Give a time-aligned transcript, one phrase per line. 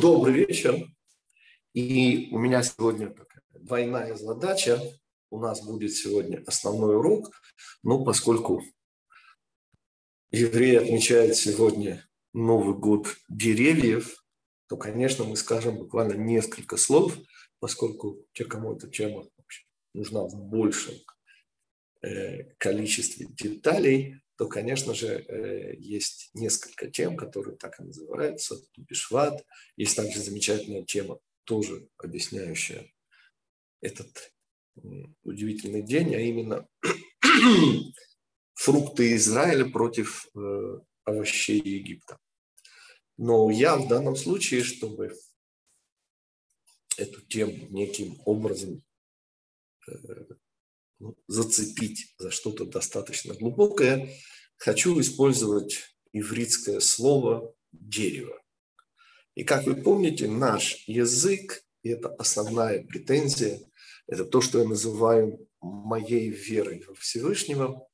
[0.00, 0.88] Добрый вечер.
[1.74, 4.80] И у меня сегодня такая двойная задача.
[5.30, 7.30] У нас будет сегодня основной урок,
[7.82, 8.62] но поскольку
[10.30, 14.24] евреи отмечают сегодня Новый год деревьев,
[14.68, 17.18] то, конечно, мы скажем буквально несколько слов,
[17.58, 19.26] поскольку те, кому эта тема
[19.92, 20.94] нужна в большем
[22.00, 29.44] э, количестве деталей, то, конечно же, э, есть несколько тем, которые так и называются, Тубишват.
[29.76, 32.90] Есть также замечательная тема, тоже объясняющая
[33.82, 34.32] этот
[35.24, 36.66] удивительный день, а именно
[38.54, 42.18] фрукты Израиля против э, овощей Египта.
[43.18, 45.14] Но я в данном случае, чтобы
[46.96, 48.82] эту тему неким образом
[49.86, 49.92] э,
[51.00, 54.10] ну, зацепить за что-то достаточно глубокое,
[54.58, 55.78] хочу использовать
[56.12, 58.40] ивритское слово «дерево».
[59.34, 63.60] И как вы помните, наш язык, и это основная претензия,
[64.06, 67.86] это то, что я называю моей верой во Всевышнего.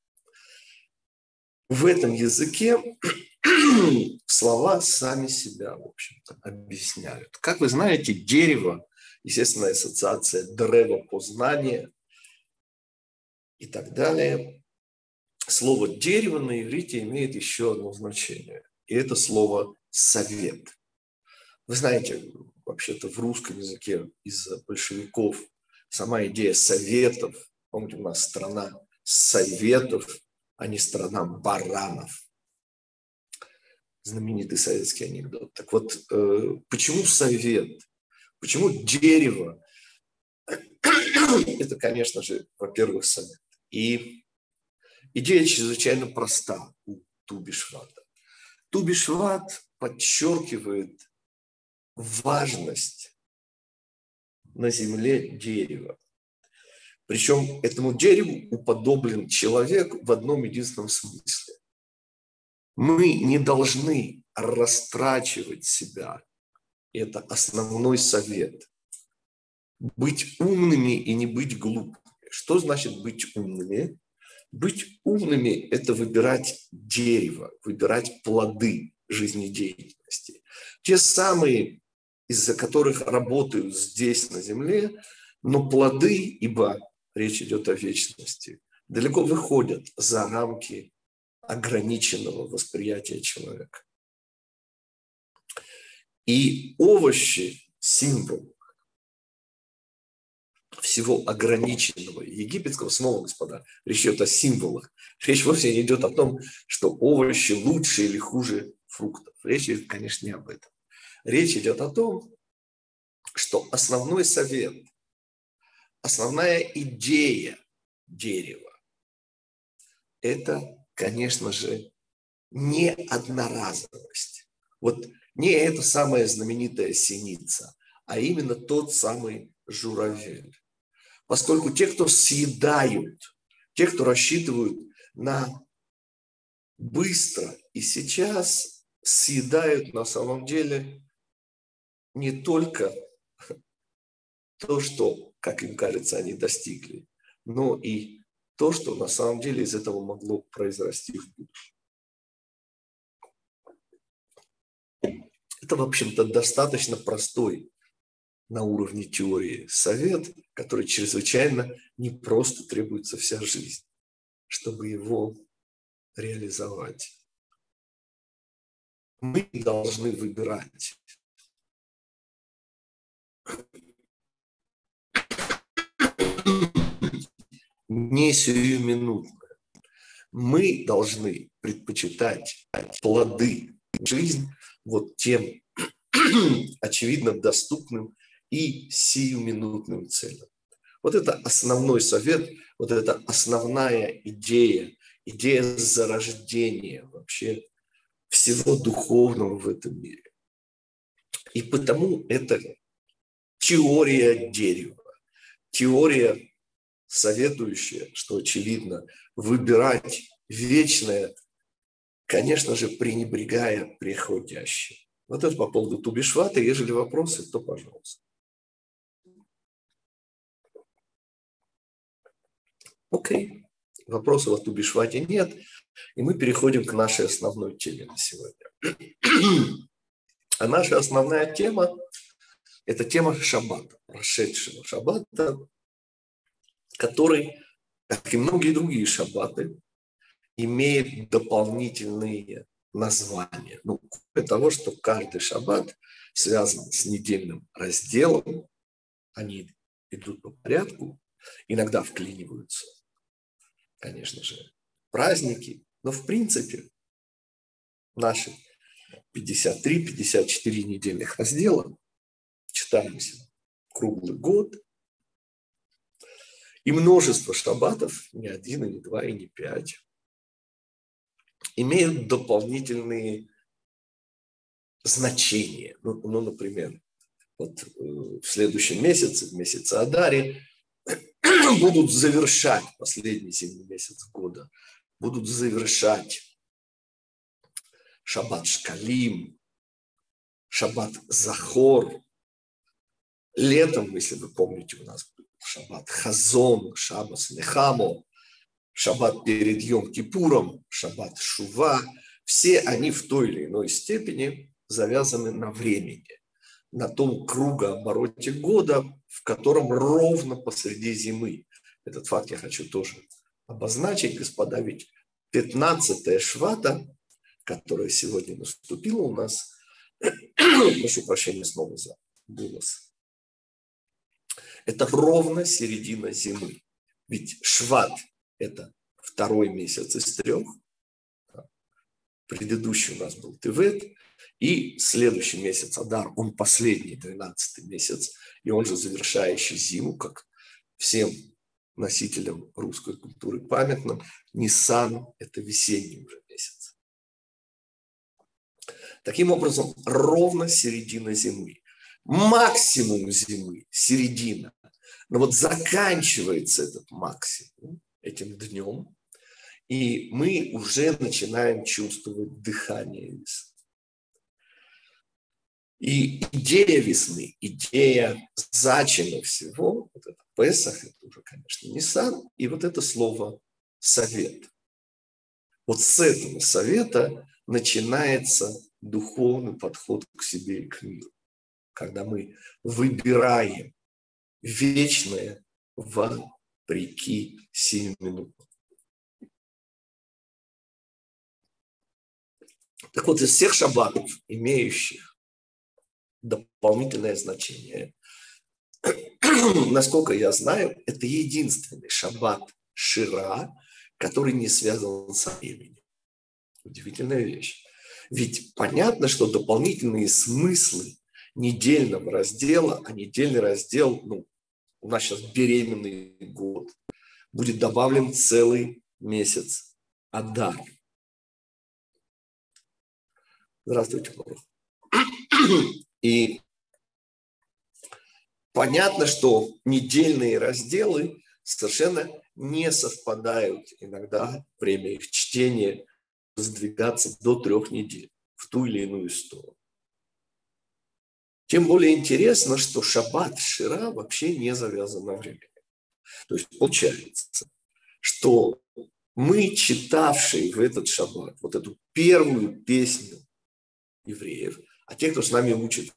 [1.69, 2.99] В этом языке
[4.27, 7.37] слова сами себя, в общем-то, объясняют.
[7.41, 8.87] Как вы знаете, дерево,
[9.23, 11.93] естественная ассоциация древа познания,
[13.59, 14.63] и так далее.
[15.47, 18.63] Слово «дерево» на иврите имеет еще одно значение.
[18.87, 20.77] И это слово «совет».
[21.67, 22.33] Вы знаете,
[22.65, 25.41] вообще-то в русском языке из-за большевиков
[25.89, 27.35] сама идея советов,
[27.71, 30.07] помните, у нас страна советов,
[30.57, 32.27] а не страна баранов.
[34.03, 35.53] Знаменитый советский анекдот.
[35.55, 37.81] Так вот, э, почему совет?
[38.41, 39.63] Почему дерево?
[40.47, 43.41] Это, конечно же, во-первых, совет.
[43.77, 44.25] И
[45.13, 48.03] идея чрезвычайно проста у Тубишвата.
[48.71, 50.99] Тубишват подчеркивает
[51.95, 53.15] важность
[54.55, 55.99] на земле дерева.
[57.05, 61.55] Причем этому дереву уподоблен человек в одном единственном смысле.
[62.77, 66.23] Мы не должны растрачивать себя.
[66.95, 68.71] Это основной совет.
[69.79, 72.06] Быть умными и не быть глупыми.
[72.39, 73.99] Что значит быть умными?
[74.53, 80.43] Быть умными– это выбирать дерево, выбирать плоды жизнедеятельности.
[80.83, 81.81] Те самые,
[82.29, 85.03] из-за которых работают здесь, на земле,
[85.43, 86.79] но плоды, ибо
[87.15, 90.93] речь идет о вечности, далеко выходят за рамки
[91.41, 93.81] ограниченного восприятия человека.
[96.27, 98.55] И овощи– символ
[100.97, 104.91] всего ограниченного египетского, снова, господа, речь идет о символах.
[105.27, 109.35] Речь вовсе не идет о том, что овощи лучше или хуже фруктов.
[109.45, 110.71] Речь идет, конечно, не об этом.
[111.25, 112.35] Речь идет о том,
[113.35, 114.73] что основной совет,
[116.01, 117.59] основная идея
[118.07, 118.73] дерева–
[120.23, 121.93] это, конечно же,
[122.51, 124.49] не одноразовость.
[124.81, 127.77] Вот не эта самая знаменитая синица,
[128.07, 130.57] а именно тот самый журавель.
[131.27, 133.37] Поскольку те, кто съедают,
[133.75, 134.79] те, кто рассчитывают
[135.15, 135.49] на
[136.79, 141.03] быстро и сейчас, съедают на самом деле
[142.15, 142.93] не только
[144.59, 147.07] то, что, как им кажется, они достигли,
[147.45, 148.23] но и
[148.57, 151.75] то, что на самом деле из этого могло произрасти в будущем.
[155.63, 157.71] Это, в общем-то, достаточно простой
[158.49, 163.85] на уровне теории совет, который чрезвычайно непросто требуется вся жизнь,
[164.47, 165.35] чтобы его
[166.17, 167.13] реализовать.
[169.21, 171.01] Мы должны выбирать.
[177.89, 179.33] Не сиюминутно.
[180.33, 182.69] Мы должны предпочитать
[183.01, 184.49] плоды жизнь
[184.85, 185.45] вот тем
[186.81, 188.15] очевидно доступным
[188.51, 190.49] и сиюминутным целям.
[191.03, 194.95] Вот это основной совет, вот это основная идея,
[195.25, 197.65] идея зарождения вообще
[198.29, 200.23] всего духовного в этом мире.
[201.55, 202.61] И потому это
[203.59, 205.03] теория дерева,
[205.71, 206.51] теория,
[207.07, 209.07] советующая, что очевидно,
[209.37, 211.35] выбирать вечное,
[212.27, 214.97] конечно же, пренебрегая приходящим.
[215.29, 216.61] Вот это по поводу Тубишвата.
[216.61, 218.26] Ежели вопросы, то пожалуйста.
[223.11, 223.65] Окей.
[224.07, 225.55] Вопросов о Тубишвате нет.
[226.15, 228.67] И мы переходим к нашей основной теме на сегодня.
[230.59, 231.91] А наша основная тема–
[232.87, 235.59] это тема шаббата, прошедшего шаббата,
[236.99, 237.57] который,
[238.07, 239.77] как и многие другие шаббаты,
[240.57, 243.81] имеет дополнительные названия.
[243.85, 244.01] Ну,
[244.33, 245.97] кроме того, что каждый шаббат
[246.33, 248.67] связан с недельным разделом,
[249.35, 249.71] они
[250.11, 251.21] идут по порядку,
[251.69, 252.87] иногда вклиниваются,
[254.07, 254.73] конечно же,
[255.11, 256.89] праздники, но в принципе
[258.15, 258.53] наши
[259.37, 261.99] 53-54 недельных раздела
[262.71, 263.37] читаемся
[263.89, 264.73] круглый год,
[266.85, 269.99] и множество шаббатов, не один, и не два, и не пять,
[271.75, 273.49] имеют дополнительные
[275.03, 275.97] значения.
[276.05, 277.03] Ну, ну например,
[277.59, 280.63] вот э, в следующем месяце, в месяце Адаре,
[281.81, 284.69] будут завершать последний зимний месяц года,
[285.21, 286.43] будут завершать
[288.23, 289.59] Шаббат Шкалим,
[290.69, 292.23] Шаббат Захор.
[293.55, 298.25] Летом, если вы помните, у нас был Шаббат Хазон, Шаббат Нехамо,
[298.93, 302.03] Шаббат перед Йом Кипуром, Шаббат Шува.
[302.45, 306.27] Все они в той или иной степени завязаны на времени,
[306.93, 311.67] на том кругообороте года, в котором ровно посреди зимы.
[312.05, 313.17] Этот факт я хочу тоже
[313.67, 315.11] обозначить, господа, ведь
[315.51, 317.07] 15 швата
[317.67, 319.75] которая сегодня наступила у нас.
[320.57, 322.17] Прошу прощения снова за
[322.47, 323.13] голос.
[324.87, 326.83] Это ровно середина зимы.
[327.29, 328.13] Ведь шват–
[328.59, 330.67] это второй месяц из трех.
[332.47, 334.16] Предыдущий у нас был Тевет.
[334.59, 338.35] И следующий месяц Адар, он последний, 12 месяц.
[338.65, 340.47] И он же завершающий зиму, как
[340.97, 341.31] всем
[341.97, 344.23] носителям русской культуры памятным.
[344.53, 346.97] Ниссан– это весенний уже месяц.
[349.25, 351.83] Таким образом, ровно середина зимы.
[352.25, 354.73] Максимум зимы, середина.
[355.29, 359.15] Но вот заканчивается этот максимум этим днем,
[359.89, 363.66] и мы уже начинаем чувствовать дыхание весны.
[365.99, 372.67] И идея весны, идея зачина всего, вот это Песах, это уже, конечно, не сам, и
[372.69, 373.61] вот это слово
[373.99, 374.69] совет.
[375.87, 381.31] Вот с этого совета начинается духовный подход к себе и к миру,
[381.93, 383.95] когда мы выбираем
[384.63, 385.65] вечное
[385.97, 388.55] вопреки сиюминутному.
[393.13, 395.36] Так вот, из всех шаббатов, имеющих
[396.49, 398.15] дополнительное значение,
[399.91, 402.63] насколько я знаю, это единственный шаббат
[402.95, 403.73] Шира,
[404.19, 405.99] который не связан со временем.
[406.85, 407.85] Удивительная вещь.
[408.31, 411.17] Ведь понятно, что дополнительные смыслы
[411.55, 414.47] недельного раздела, а недельный раздел, ну,
[415.01, 416.89] у нас сейчас беременный год,
[417.53, 419.97] будет добавлен целый месяц
[420.31, 420.77] Адар.
[423.85, 424.35] Здравствуйте.
[426.23, 426.61] И
[428.73, 436.07] понятно, что недельные разделы совершенно не совпадают иногда время их чтения
[436.57, 439.77] сдвигаться до трех недель в ту или иную сторону.
[441.67, 445.69] Тем более интересно, что шаббат Шира вообще не завязан на время.
[446.49, 447.69] То есть получается,
[448.21, 448.81] что
[449.35, 453.45] мы, читавшие в этот шаббат вот эту первую песню
[454.25, 456.13] евреев, а те, кто с нами учится,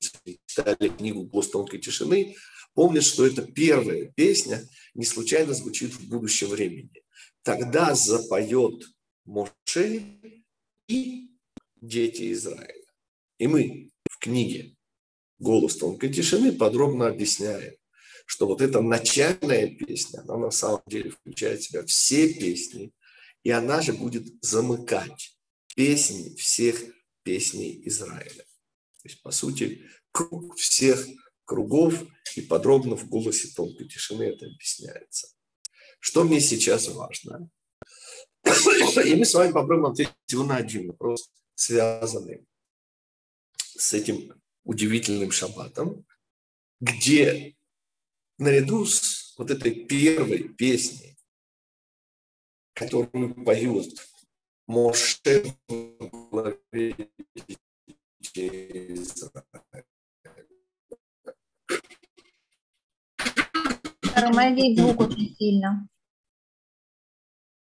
[0.45, 2.35] читали книгу «Голос тонкой тишины»,
[2.73, 7.03] помнят, что эта первая песня не случайно звучит в будущем времени.
[7.43, 8.83] Тогда запоет
[9.25, 10.03] Моше
[10.87, 11.29] и
[11.81, 12.85] дети Израиля.
[13.37, 14.75] И мы в книге
[15.37, 17.75] «Голос тонкой тишины» подробно объясняем,
[18.25, 22.91] что вот эта начальная песня, она на самом деле включает в себя все песни,
[23.43, 25.37] и она же будет замыкать
[25.75, 26.83] песни всех
[27.23, 28.43] песней Израиля.
[29.09, 31.03] Есть, по сути, круг всех
[31.45, 31.95] кругов,
[32.35, 35.27] и подробно в голосе тонкой тишины это объясняется.
[35.99, 37.49] Что мне сейчас важно?
[38.45, 42.45] И мы с вами попробуем ответить на один вопрос, связанный
[43.57, 46.05] с этим удивительным шаббатом,
[46.79, 47.57] где
[48.37, 51.17] наряду с вот этой первой песней,
[52.73, 54.07] которую поют
[54.67, 57.11] Моше в главе
[64.13, 65.87] Тормозит звук очень сильно.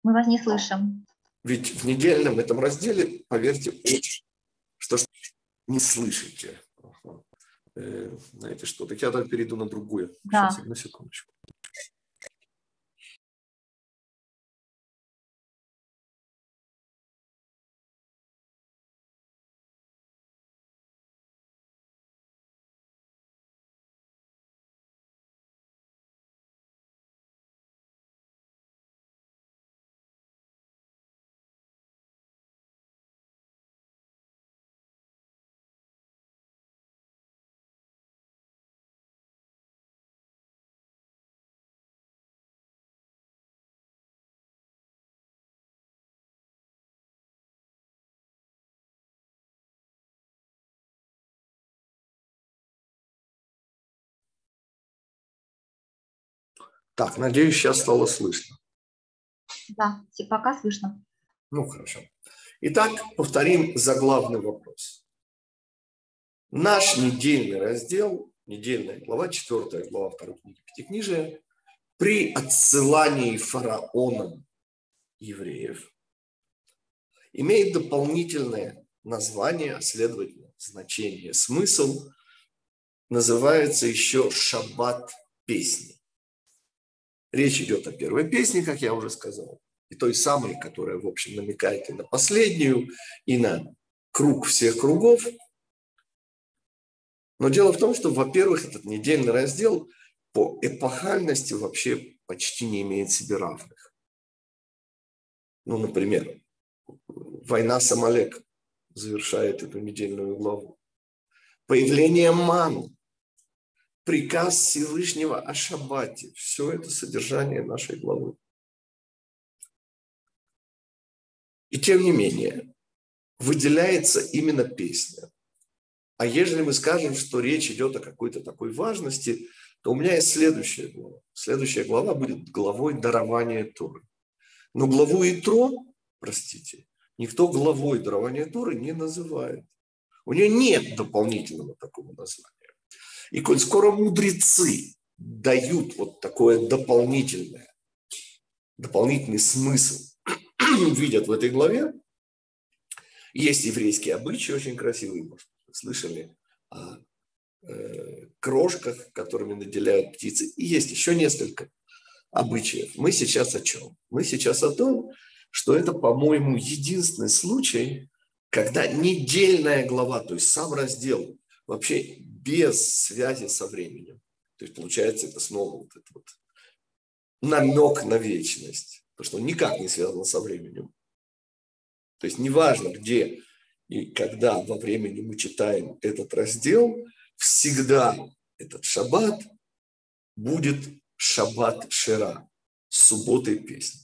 [0.02, 1.06] Мы вас не слышим.
[1.44, 3.72] Ведь в недельном этом разделе, поверьте,
[4.78, 4.96] что
[5.66, 6.60] не слышите.
[7.74, 10.16] э, знаете что, так я так перейду на другую.
[10.24, 10.50] Да.
[10.50, 11.31] Сейчас, одну секундочку.
[56.94, 58.56] Так, надеюсь, сейчас стало слышно.
[59.76, 61.02] Да, пока слышно.
[61.50, 62.00] Ну, хорошо.
[62.60, 65.06] Итак, повторим заглавный вопрос.
[66.50, 71.40] Наш недельный раздел, недельная глава, четвертая глава второй книги Пятикнижия,
[71.96, 74.44] при отсылании фараоном
[75.18, 75.90] евреев
[77.32, 82.10] имеет дополнительное название, следовательно, значение, смысл,
[83.08, 85.10] называется еще «Шаббат
[85.46, 86.01] песни».
[87.32, 89.58] Речь идет о первой песне, как я уже сказал,
[89.88, 92.88] и той самой, которая, в общем, намекает и на последнюю,
[93.24, 93.64] и на
[94.10, 95.26] круг всех кругов.
[97.38, 99.90] Но дело в том, что, во-первых, этот недельный раздел
[100.32, 103.94] по эпохальности вообще почти не имеет себе равных.
[105.64, 106.40] Ну, например,
[107.08, 108.42] война с Амалек
[108.94, 110.78] завершает эту недельную главу.
[111.66, 112.94] Появление ман,
[114.04, 116.32] приказ Всевышнего о шаббате.
[116.34, 118.36] Все это содержание нашей главы.
[121.70, 122.74] И тем не менее,
[123.38, 125.30] выделяется именно песня.
[126.18, 129.48] А если мы скажем, что речь идет о какой-то такой важности,
[129.82, 131.18] то у меня есть следующая глава.
[131.32, 134.02] Следующая глава будет главой дарования Торы.
[134.74, 135.72] Но главу Итро,
[136.20, 136.86] простите,
[137.18, 139.64] никто главой дарования Торы не называет.
[140.24, 142.61] У нее нет дополнительного такого названия.
[143.32, 147.74] И коль скоро мудрецы дают вот такое дополнительное,
[148.76, 150.04] дополнительный смысл,
[150.96, 151.94] видят в этой главе,
[153.32, 156.36] есть еврейские обычаи очень красивые, может, слышали
[156.68, 156.98] о
[157.62, 160.52] э, крошках, которыми наделяют птицы.
[160.56, 161.70] И есть еще несколько
[162.32, 162.96] обычаев.
[162.96, 163.96] Мы сейчас о чем?
[164.10, 165.10] Мы сейчас о том,
[165.50, 168.10] что это, по-моему, единственный случай,
[168.50, 174.20] когда недельная глава, то есть сам раздел, вообще без связи со временем.
[174.56, 176.26] То есть получается это снова вот этот вот
[177.40, 180.92] намек на вечность, потому что он никак не связан со временем.
[182.18, 183.42] То есть неважно, где
[183.88, 186.96] и когда во времени мы читаем этот раздел,
[187.36, 188.16] всегда
[188.58, 189.42] этот шаббат
[190.36, 190.78] будет
[191.16, 192.48] шаббат Шера,
[192.88, 194.00] субботой песни.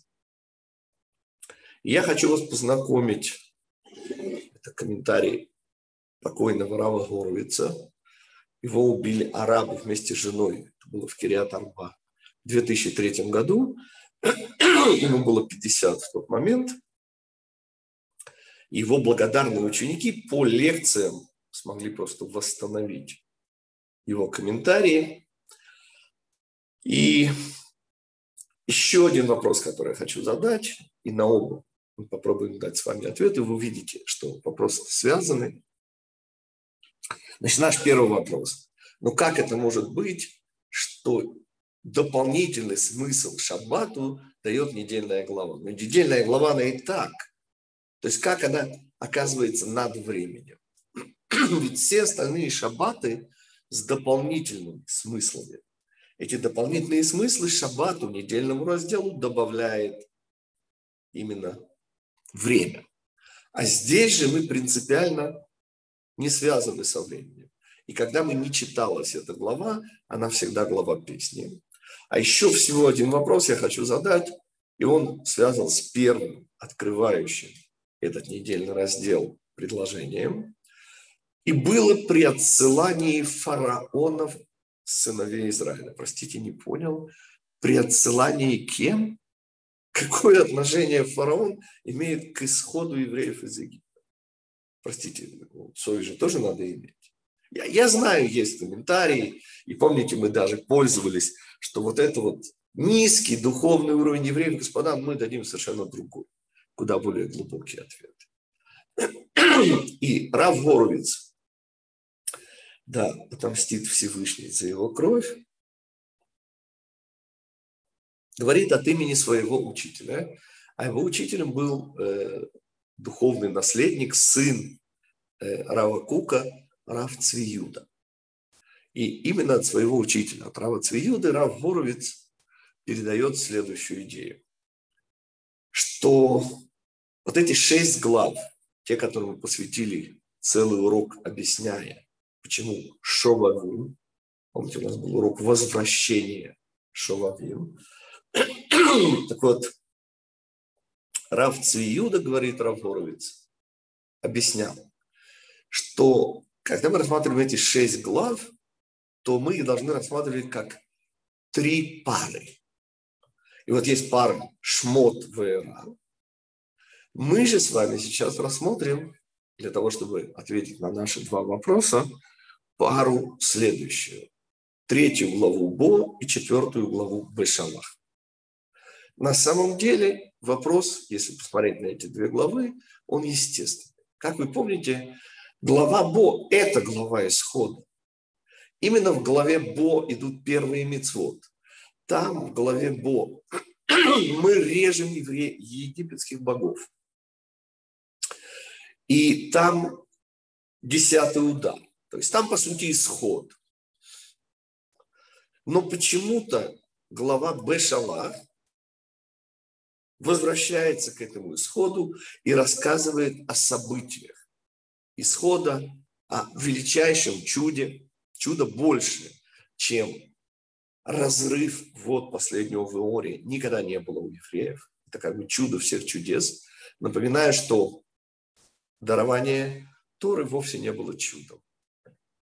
[1.82, 3.54] Я хочу вас познакомить,
[3.94, 5.50] это комментарий
[6.20, 7.90] покойного Рава Горовица,
[8.62, 10.72] его убили арабы вместе с женой.
[10.78, 11.96] Это было в Кириат Арба
[12.44, 13.76] в 2003 году.
[14.22, 16.72] Ему было 50 в тот момент.
[18.70, 23.24] Его благодарные ученики по лекциям смогли просто восстановить
[24.06, 25.26] его комментарии.
[26.84, 27.28] И
[28.66, 31.64] еще один вопрос, который я хочу задать, и на оба
[31.96, 33.42] мы попробуем дать с вами ответы.
[33.42, 35.62] Вы увидите, что вопросы связаны.
[37.40, 38.70] Значит, наш первый вопрос.
[39.00, 41.36] Ну как это может быть, что
[41.82, 45.58] дополнительный смысл шаббату дает недельная глава?
[45.58, 47.12] Ну, недельная глава, она и так.
[48.00, 48.68] То есть как она
[48.98, 50.58] оказывается над временем?
[51.30, 53.28] Ведь все остальные шаббаты
[53.70, 55.60] с дополнительными смыслами.
[56.16, 60.08] Эти дополнительные смыслы шаббату, недельному разделу добавляет
[61.12, 61.58] именно
[62.32, 62.84] время.
[63.52, 65.46] А здесь же мы принципиально
[66.18, 67.50] не связаны со временем.
[67.86, 71.62] И когда мы не читалась эта глава, она всегда глава песни.
[72.10, 74.28] А еще всего один вопрос я хочу задать,
[74.78, 77.48] и он связан с первым, открывающим
[78.00, 80.54] этот недельный раздел предложением.
[81.44, 84.36] И было при отсылании фараонов
[84.84, 85.92] сыновей Израиля.
[85.92, 87.10] Простите, не понял.
[87.60, 89.18] При отсылании кем?
[89.92, 93.87] Какое отношение фараон имеет к исходу евреев из Египта?
[94.82, 95.28] Простите,
[95.74, 96.94] совесть же тоже надо иметь.
[97.50, 102.42] Я, я знаю, есть комментарии, и помните, мы даже пользовались, что вот это вот
[102.74, 106.26] низкий духовный уровень евреев, господа, мы дадим совершенно другой,
[106.74, 108.14] куда более глубокий ответ.
[110.00, 111.34] И Рав Горовиц
[112.88, 115.36] да, отомстит Всевышний за его кровь,
[118.38, 120.38] говорит от имени своего учителя,
[120.76, 122.46] а его учителем был э,
[122.98, 124.78] духовный наследник, сын
[125.40, 126.44] э, Рава Кука,
[126.86, 127.88] Рав Цвиюда.
[128.92, 132.30] И именно от своего учителя, от Рава Цвиюды, Рав Боровец
[132.84, 134.42] передает следующую идею,
[135.70, 136.42] что
[137.24, 138.36] вот эти шесть глав,
[138.84, 142.06] те, которые мы посвятили целый урок, объясняя,
[142.42, 143.96] почему Шовавим,
[144.52, 146.56] помните, у нас был урок возвращения
[146.92, 147.78] Шовавим.
[148.32, 149.70] так вот,
[151.30, 153.48] Рав Цвиюда, говорит Рав Боровец,
[154.20, 154.74] объяснял,
[155.68, 158.50] что когда мы рассматриваем эти шесть глав,
[159.22, 160.78] то мы их должны рассматривать как
[161.50, 162.58] три пары.
[163.66, 165.84] И вот есть пара Шмот Вера.
[167.12, 169.14] Мы же с вами сейчас рассмотрим,
[169.58, 172.06] для того, чтобы ответить на наши два вопроса,
[172.76, 174.30] пару следующую.
[174.86, 177.97] Третью главу Бо и четвертую главу Бешалах.
[179.18, 182.74] На самом деле вопрос, если посмотреть на эти две главы,
[183.06, 183.96] он естественный.
[184.18, 185.16] Как вы помните,
[185.60, 187.82] глава Бо– это глава исхода.
[188.80, 191.42] Именно в главе Бо идут первые мецвод.
[192.06, 193.42] Там, в главе Бо,
[193.88, 196.78] мы режем египетских богов.
[199.08, 200.00] И там
[200.80, 201.78] десятый удар.
[202.10, 203.52] То есть там, по сути, исход.
[205.66, 206.78] Но почему-то
[207.10, 208.36] глава Бешалах
[210.18, 214.48] возвращается к этому исходу и рассказывает о событиях
[215.16, 215.90] исхода,
[216.28, 218.04] о величайшем чуде.
[218.36, 219.32] Чудо больше,
[219.76, 220.12] чем
[221.04, 223.38] разрыв вот последнего в Иоре.
[223.38, 224.90] Никогда не было у евреев.
[225.08, 226.64] Это как бы чудо всех чудес.
[227.00, 228.04] Напоминаю, что
[229.00, 231.62] дарование Торы вовсе не было чудом.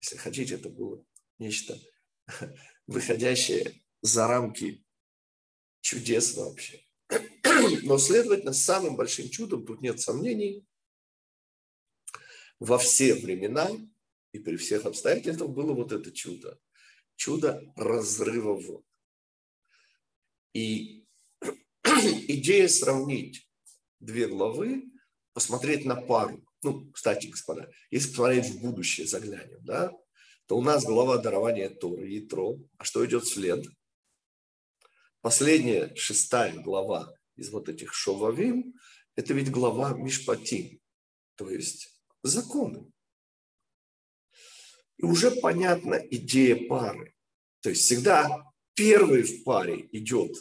[0.01, 1.05] Если хотите, это было
[1.39, 1.79] нечто
[2.87, 4.85] выходящее за рамки
[5.81, 6.88] чудес вообще.
[7.83, 10.65] Но, следовательно, самым большим чудом, тут нет сомнений,
[12.59, 13.71] во все времена
[14.33, 16.59] и при всех обстоятельствах было вот это чудо.
[17.17, 18.85] Чудо разрыва вод.
[20.53, 21.07] И
[21.85, 23.49] идея сравнить
[24.01, 24.85] две главы,
[25.33, 26.45] посмотреть на пару.
[26.63, 29.93] Ну, кстати, господа, если посмотреть в будущее, заглянем, да,
[30.47, 32.59] то у нас глава дарования Торы, Ятро.
[32.77, 33.65] А что идет вслед?
[35.21, 38.75] Последняя, шестая глава из вот этих Шовавим,
[39.17, 40.81] это ведь глава Мишпатим,
[41.37, 42.91] то есть законы.
[44.97, 47.15] И уже понятна идея пары.
[47.61, 50.37] То есть всегда первый в паре идет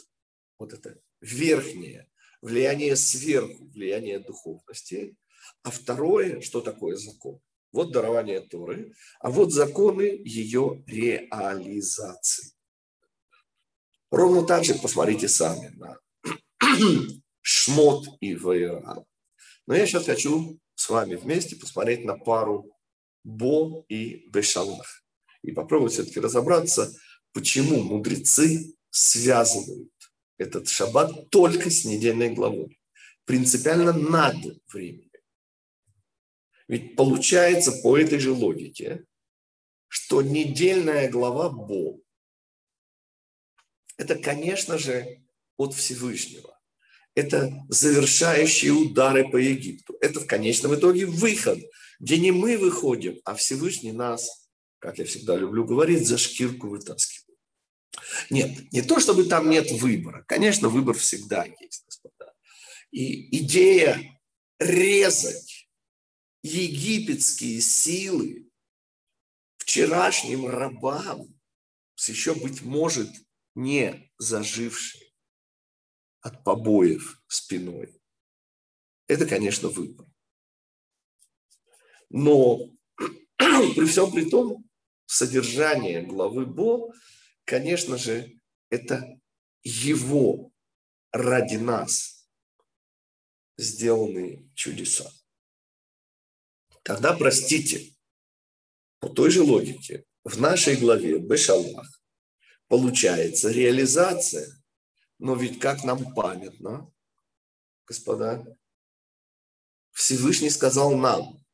[0.58, 2.08] вот это верхнее
[2.40, 5.16] влияние сверху, влияние духовности,
[5.62, 7.40] а второе, что такое закон?
[7.72, 12.52] Вот дарование Торы, а вот законы ее реализации.
[14.10, 15.98] Ровно так же посмотрите сами на
[17.42, 19.04] Шмот и Ваера.
[19.66, 22.70] Но я сейчас хочу с вами вместе посмотреть на пару
[23.24, 25.04] Бо и Бешалах.
[25.42, 26.92] И попробовать все-таки разобраться,
[27.32, 29.92] почему мудрецы связывают
[30.36, 32.78] этот шаббат только с недельной главой.
[33.24, 34.36] Принципиально над
[34.72, 35.10] временем.
[36.66, 39.04] Ведь получается по этой же логике,
[39.88, 41.98] что недельная глава Бо–
[43.96, 45.17] это, конечно же,
[45.58, 46.58] от Всевышнего
[47.18, 49.96] это завершающие удары по Египту.
[50.00, 51.58] Это в конечном итоге выход,
[51.98, 57.36] где не мы выходим, а Всевышний нас, как я всегда люблю говорить, за шкирку вытаскивает.
[58.30, 60.24] Нет, не то, чтобы там нет выбора.
[60.28, 62.32] Конечно, выбор всегда есть, господа.
[62.92, 64.20] И идея
[64.60, 65.68] резать
[66.44, 68.48] египетские силы
[69.56, 71.26] вчерашним рабам
[71.96, 73.10] с еще, быть может,
[73.56, 75.07] не зажившими
[76.28, 78.00] от побоев спиной.
[79.06, 80.06] Это, конечно, выбор.
[82.10, 82.58] Но
[83.36, 84.68] при всем при том,
[85.06, 86.92] содержание главы Бо,
[87.44, 88.38] конечно же,
[88.70, 89.18] это
[89.62, 90.52] его
[91.12, 92.28] ради нас
[93.56, 95.10] сделанные чудеса.
[96.82, 97.94] Тогда, простите,
[99.00, 102.02] по той же логике, в нашей главе Бешалах
[102.68, 104.57] получается реализация
[105.18, 106.92] но ведь как нам памятно,
[107.86, 108.44] господа,
[109.92, 111.44] Всевышний сказал нам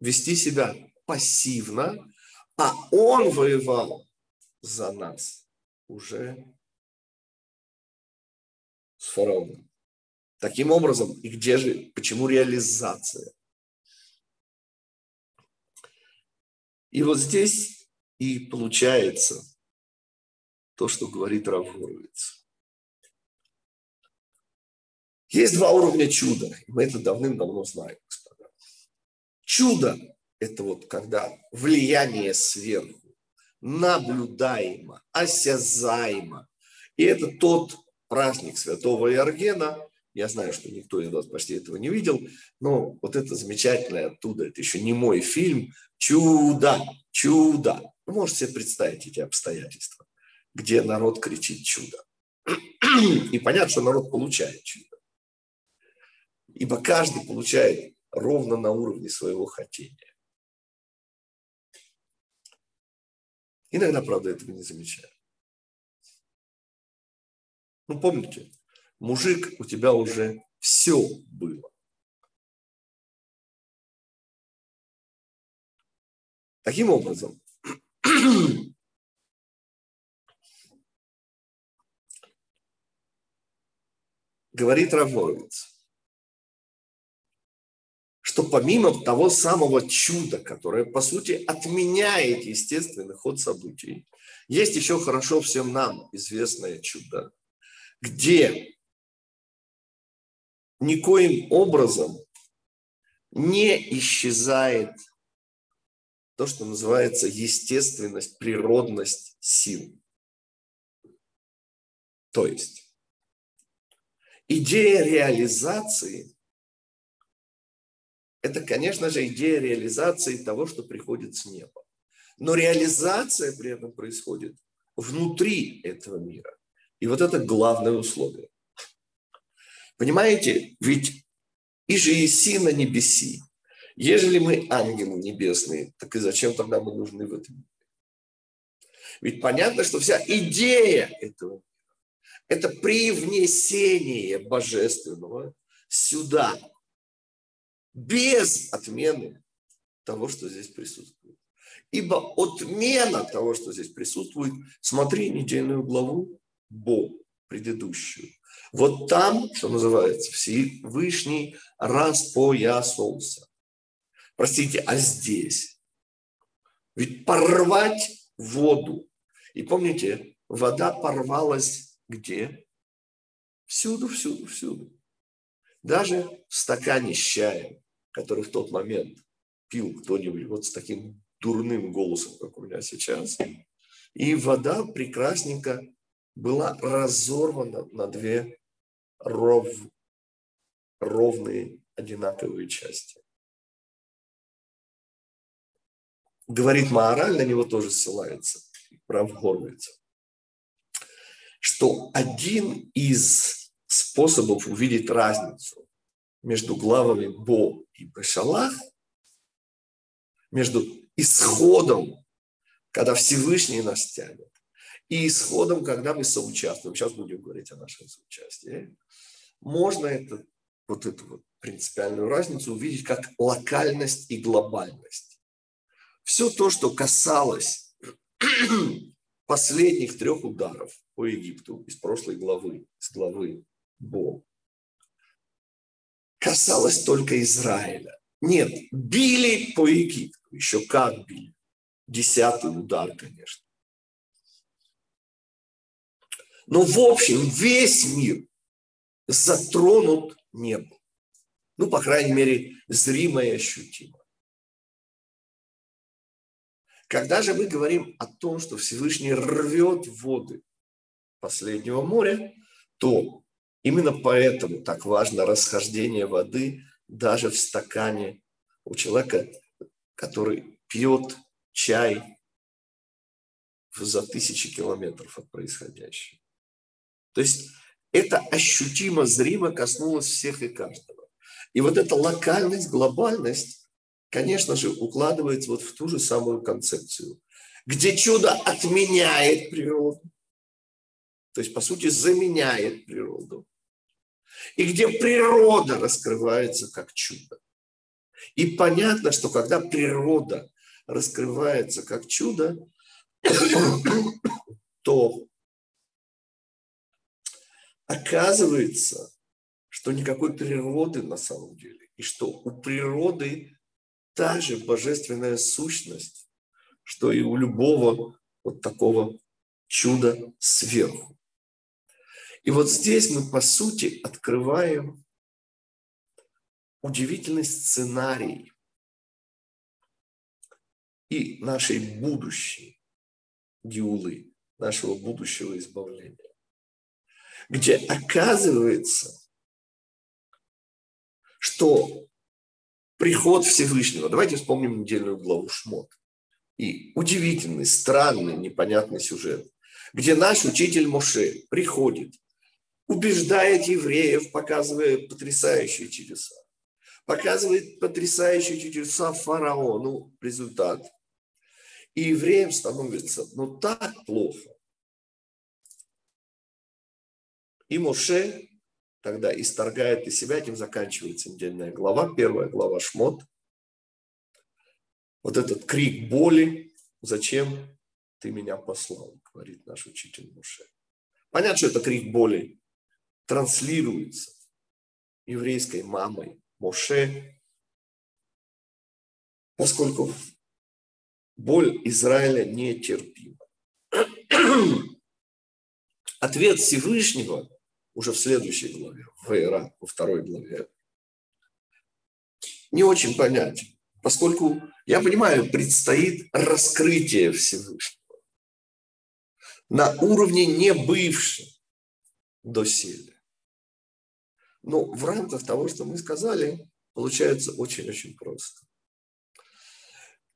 [0.00, 2.12] вести себя пассивно,
[2.56, 4.08] а он воевал
[4.60, 5.46] за нас
[5.86, 6.44] уже
[8.96, 9.68] с фараоном.
[10.38, 13.32] Таким образом, и где же, почему реализация?
[16.90, 17.88] И вот здесь
[18.18, 19.49] и получается
[20.80, 22.42] то, что говорит Равгоровец.
[25.28, 28.50] Есть два уровня чуда, мы это давным-давно знаем, господа.
[29.44, 29.98] Чудо–
[30.38, 33.14] это вот когда влияние сверху,
[33.60, 36.48] наблюдаемо, осязаемо.
[36.96, 37.76] И это тот
[38.08, 42.18] праздник святого Иоргена, я знаю, что никто из вас почти этого не видел,
[42.58, 47.82] но вот это замечательное оттуда, это еще не мой фильм, чудо, чудо.
[48.06, 50.06] Вы можете себе представить эти обстоятельства,
[50.54, 52.04] где народ кричит чудо.
[53.32, 54.96] И понятно, что народ получает чудо.
[56.54, 59.96] Ибо каждый получает ровно на уровне своего хотения.
[63.70, 65.12] Иногда, правда, этого не замечаю.
[67.86, 68.50] Ну, помните,
[68.98, 71.70] мужик, у тебя уже все было.
[76.62, 77.40] Таким образом,
[84.52, 85.68] говорит Равловец,
[88.20, 94.06] что помимо того самого чуда, которое, по сути, отменяет естественный ход событий,
[94.48, 97.32] есть еще хорошо всем нам известное чудо,
[98.00, 98.76] где
[100.80, 102.18] никоим образом
[103.30, 104.94] не исчезает
[106.36, 109.94] то, что называется естественность, природность сил.
[112.30, 112.79] То есть
[114.50, 116.36] идея реализации–
[118.42, 121.84] это, конечно же, идея реализации того, что приходит с неба.
[122.38, 124.56] Но реализация при этом происходит
[124.96, 126.56] внутри этого мира.
[126.98, 128.48] И вот это главное условие.
[129.96, 131.24] Понимаете, ведь
[131.86, 133.42] и же еси на небеси.
[133.94, 137.68] Ежели мы ангелы небесные, так и зачем тогда мы нужны в этом мире?
[139.20, 141.62] Ведь понятно, что вся идея этого
[142.50, 145.54] это привнесение божественного
[145.88, 146.58] сюда,
[147.94, 149.42] без отмены
[150.04, 151.38] того, что здесь присутствует.
[151.92, 157.12] Ибо отмена того, что здесь присутствует, смотри недельную главу Бог
[157.46, 158.30] предыдущую,
[158.72, 163.46] вот там, что называется, Всевышний распоясался.
[164.34, 165.80] Простите, а здесь?
[166.96, 169.08] Ведь порвать воду.
[169.54, 172.66] И помните, вода порвалась где?
[173.66, 174.92] Всюду, всюду, всюду.
[175.82, 179.18] Даже в стакане с чаем, который в тот момент
[179.68, 183.38] пил кто-нибудь вот с таким дурным голосом, как у меня сейчас.
[184.14, 185.80] И вода прекрасненько
[186.34, 188.58] была разорвана на две
[189.20, 189.68] ров,
[190.98, 193.20] ровные одинаковые части.
[196.48, 198.58] Говорит Маораль, на него тоже ссылается,
[199.06, 199.92] прав Горвица,
[201.60, 205.86] что один из способов увидеть разницу
[206.42, 208.74] между главами Бо и Бешалах,
[210.50, 210.84] между
[211.16, 212.24] исходом,
[212.90, 214.50] когда Всевышний нас тянет,
[215.08, 216.94] и исходом, когда мы соучаствуем.
[216.94, 218.96] Сейчас будем говорить о нашем соучастии.
[219.60, 220.44] Можно это,
[220.88, 225.40] вот эту вот принципиальную разницу увидеть как локальность и глобальность.
[226.22, 227.94] Все то, что касалось
[229.50, 233.64] последних трех ударов по Египту из прошлой главы, из главы
[233.98, 234.44] Бог,
[236.38, 238.16] касалось только Израиля.
[238.40, 241.52] Нет, били по Египту, еще как били.
[242.06, 243.64] Десятый удар, конечно.
[246.68, 248.46] Но в общем весь мир
[249.26, 251.00] затронут не был.
[251.76, 254.19] Ну, по крайней мере, зримо и ощутимо.
[257.10, 260.62] Когда же мы говорим о том, что Всевышний рвет воды
[261.40, 262.54] последнего моря,
[262.98, 263.42] то
[263.82, 268.40] именно поэтому так важно расхождение воды даже в стакане
[268.84, 269.50] у человека,
[270.14, 271.36] который пьет
[271.72, 272.22] чай
[273.96, 276.40] за тысячи километров от происходящего.
[277.32, 277.72] То есть
[278.12, 281.28] это ощутимо, зримо коснулось всех и каждого.
[281.72, 283.79] И вот эта локальность, глобальность,
[284.30, 287.40] конечно же, укладывается вот в ту же самую концепцию,
[287.86, 290.22] где чудо отменяет природу,
[291.52, 293.66] то есть, по сути, заменяет природу,
[294.76, 297.58] и где природа раскрывается как чудо.
[298.54, 300.70] И понятно, что когда природа
[301.06, 302.76] раскрывается как чудо,
[305.02, 305.46] то
[308.10, 309.32] Оказывается,
[309.88, 313.78] что никакой природы на самом деле, и что у природы
[314.40, 316.48] та же божественная сущность,
[317.02, 319.38] что и у любого вот такого
[319.86, 321.38] чуда сверху.
[322.62, 325.22] И вот здесь мы, по сути, открываем
[327.02, 328.72] удивительный сценарий
[331.28, 332.98] и нашей будущей
[333.84, 336.54] геулы, нашего будущего избавления,
[337.68, 339.38] где оказывается,
[341.58, 342.29] что
[343.20, 346.10] приход Всевышнего, давайте вспомним недельную главу Шмот,
[346.78, 349.70] и удивительный, странный, непонятный сюжет,
[350.12, 352.34] где наш учитель Моше приходит,
[353.06, 356.56] убеждает евреев, показывая потрясающие чудеса
[357.30, 361.06] показывает потрясающие чудеса фараону результат.
[362.16, 364.68] И евреям становится ну так плохо.
[367.88, 368.69] И Моше
[369.22, 373.42] тогда исторгает из себя, этим заканчивается недельная глава, первая глава Шмот.
[375.42, 377.98] Вот этот крик боли, зачем
[378.38, 380.84] ты меня послал, говорит наш учитель Моше.
[381.50, 382.80] Понятно, что это крик боли
[383.46, 384.52] транслируется
[385.46, 387.60] еврейской мамой Моше,
[389.76, 390.32] поскольку
[391.56, 393.56] боль Израиля нетерпима.
[396.40, 397.68] Ответ Всевышнего
[398.14, 400.88] уже в следующей главе, в Эра, во второй главе,
[402.90, 403.86] не очень понятен,
[404.22, 408.20] поскольку, я понимаю, предстоит раскрытие Всевышнего
[409.90, 411.66] на уровне не бывшем
[412.62, 413.36] доселе.
[414.82, 418.86] Но в рамках того, что мы сказали, получается очень-очень просто.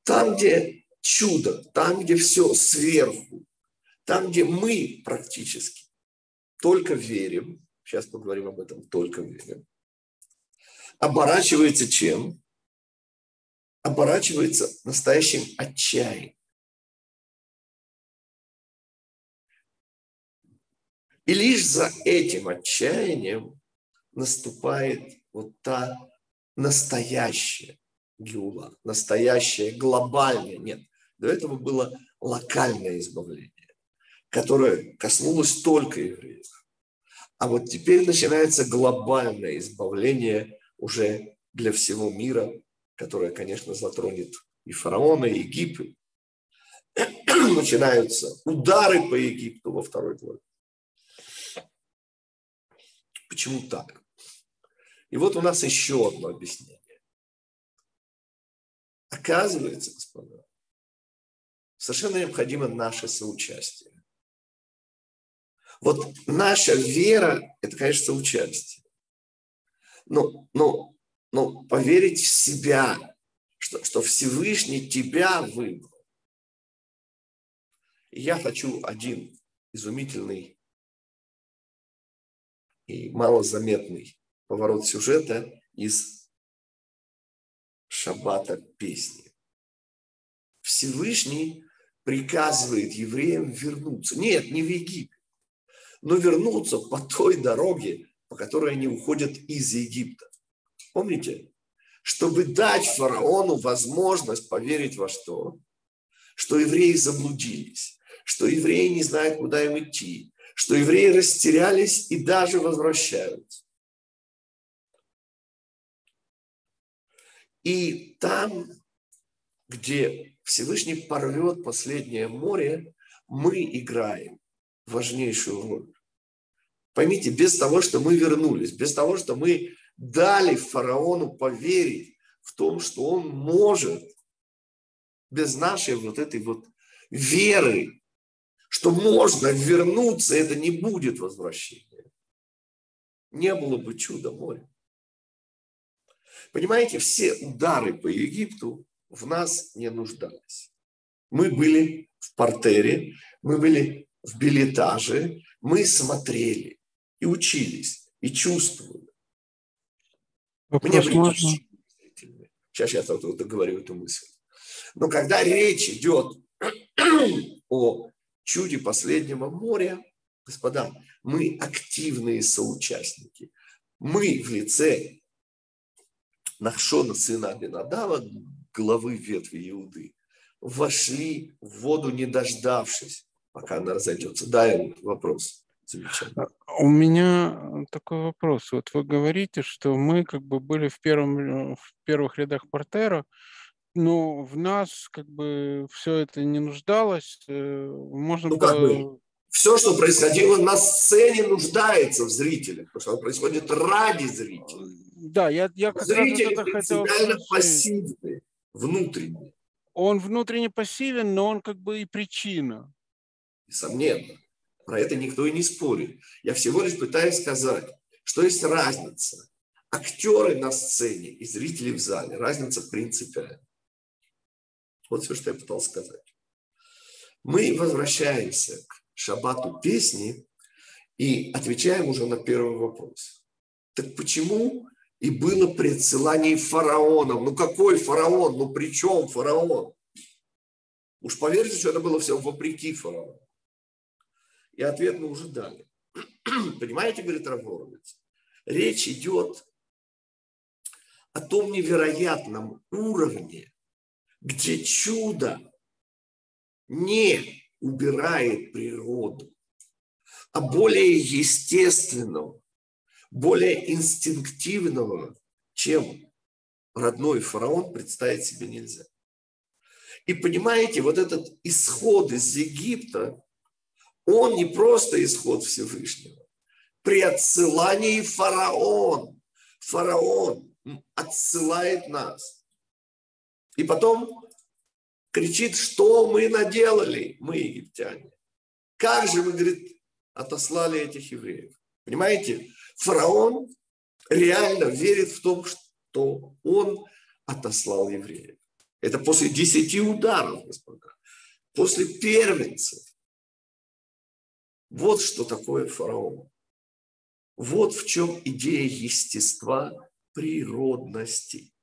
[0.03, 3.45] Там, где чудо, там, где все сверху,
[4.05, 5.84] там, где мы практически
[6.65, 9.67] только верим, сейчас поговорим об этом, только верим,
[10.97, 12.41] оборачивается чем?
[13.83, 16.35] Оборачивается настоящим отчаянием.
[21.27, 23.61] И лишь за этим отчаянием
[24.13, 25.95] наступает вот та
[26.55, 27.77] настоящая
[28.17, 30.57] геула, настоящая глобальная.
[30.57, 30.79] Нет,
[31.19, 33.53] до этого было локальное избавление,
[34.35, 36.67] которое коснулось только евреев.
[37.37, 42.51] А вот теперь начинается глобальное избавление уже для всего мира,
[42.95, 44.33] которое, конечно, затронет
[44.65, 45.95] и фараона, и Египет.
[46.95, 50.41] Начинаются удары по Египту во второй главе.
[53.29, 54.03] Почему так?
[55.11, 56.81] И вот у нас еще одно объяснение.
[59.07, 60.45] Оказывается, господа,
[61.77, 63.94] совершенно необходимо наше соучастие.
[65.85, 68.83] Вот наша вера– это, конечно, соучастие.
[70.07, 70.97] Но, но,
[71.31, 73.15] но поверить в себя,
[73.59, 75.93] что, что Всевышний тебя выбрал.
[78.09, 79.39] Я хочу один
[79.73, 80.57] изумительный
[82.87, 84.17] и малозаметный
[84.47, 86.31] поворот сюжета из
[87.89, 89.31] шаббата песни.
[90.61, 91.63] Всевышний
[92.01, 94.17] приказывает евреям вернуться.
[94.17, 95.14] Нет, не в Египет,
[96.05, 100.29] но вернуться по той дороге, по которой они уходят из Египта.
[100.93, 101.51] Помните?
[102.03, 105.57] Чтобы дать фараону возможность поверить во что?
[106.35, 112.59] Что евреи заблудились, что евреи не знают, куда им идти, что евреи растерялись и даже
[112.59, 113.63] возвращаются.
[117.63, 118.69] И там,
[119.69, 122.93] где Всевышний порвет последнее море,
[123.27, 124.39] мы играем
[124.85, 125.94] важнейшую роль.
[126.95, 132.79] Поймите, без того, что мы вернулись, без того, что мы дали фараону поверить в том,
[132.79, 134.01] что он может,
[135.29, 136.65] без нашей вот этой вот
[137.11, 138.01] веры,
[138.69, 142.05] что можно вернуться, это не будет возвращение.
[143.31, 144.65] Не было бы чуда моря.
[146.53, 150.71] Понимаете, все удары по Египту в нас не нуждались.
[151.29, 156.74] Мы были в портере, мы были в билетаже, мы смотрели
[157.19, 159.07] и учились, и чувствовали.
[160.69, 161.49] Вопрос Мне были можно?
[162.71, 164.25] Сейчас я вот договорю эту мысль.
[164.95, 166.37] Но когда речь идет
[167.69, 168.09] о
[168.43, 170.03] чуде последнего моря,
[170.45, 170.91] господа,
[171.23, 173.51] мы активные соучастники.
[173.99, 175.19] Мы в лице
[176.59, 178.23] Нахшона, сына Абинадава,
[178.73, 180.13] главы ветви Иуды,
[180.61, 184.49] вошли в воду, не дождавшись, пока она разойдется.
[184.49, 185.64] Да, вопрос.
[186.35, 186.47] А,
[186.79, 188.71] у меня такой вопрос.
[188.71, 193.25] Вот вы говорите, что мы как бы были в, первом, в первых рядах портера,
[193.93, 197.43] ну, в нас как бы все это не нуждалось.
[197.47, 198.67] Э, можно ну, было...
[198.67, 199.19] как бы,
[199.55, 205.05] все, что происходило на сцене, нуждается в зрителях, потому что оно происходит ради зрителей.
[205.15, 207.05] Да, я, я как Зрители раз это хотел
[207.49, 208.41] пассивны,
[208.73, 209.53] внутренние.
[209.93, 212.93] Он внутренне пассивен, но он как бы и причина.
[213.67, 214.37] Несомненно.
[214.85, 216.21] Про это никто и не спорит.
[216.43, 217.89] Я всего лишь пытаюсь сказать,
[218.23, 219.49] что есть разница.
[219.89, 222.37] Актеры на сцене и зрители в зале.
[222.37, 223.65] Разница принципиальная.
[225.09, 226.35] Вот все, что я пытался сказать.
[227.43, 230.47] Мы возвращаемся к шабату песни
[231.17, 233.43] и отвечаем уже на первый вопрос.
[233.93, 234.87] Так почему
[235.19, 235.97] и было при
[236.55, 237.41] фараонов?
[237.41, 238.57] Ну какой фараон?
[238.57, 239.93] Ну при чем фараон?
[241.21, 243.44] Уж поверьте, что это было все вопреки фараону.
[244.75, 245.87] И ответ мы уже дали.
[246.79, 248.19] Понимаете, говорит Раворовец,
[248.65, 249.65] речь идет
[251.33, 253.71] о том невероятном уровне,
[254.41, 255.59] где чудо
[256.87, 259.53] не убирает природу,
[260.51, 262.61] а более естественного,
[263.31, 265.35] более инстинктивного,
[265.73, 266.31] чем
[266.93, 269.03] родной фараон, представить себе нельзя.
[270.25, 273.44] И понимаете, вот этот исход из Египта,
[274.25, 276.41] он не просто исход Всевышнего.
[277.01, 279.39] При отсылании фараон,
[279.79, 280.75] фараон
[281.15, 282.65] отсылает нас.
[283.75, 284.47] И потом
[285.31, 288.31] кричит, что мы наделали, мы египтяне.
[288.97, 290.01] Как же вы, говорит,
[290.33, 291.75] отослали этих евреев?
[292.05, 293.67] Понимаете, фараон
[294.29, 297.05] реально верит в том, что он
[297.45, 298.57] отослал евреев.
[299.01, 301.07] Это после десяти ударов, господа.
[301.73, 303.03] После первенцев.
[304.97, 306.49] Вот что такое фараон.
[307.57, 309.91] Вот в чем идея естества
[310.31, 311.73] природности.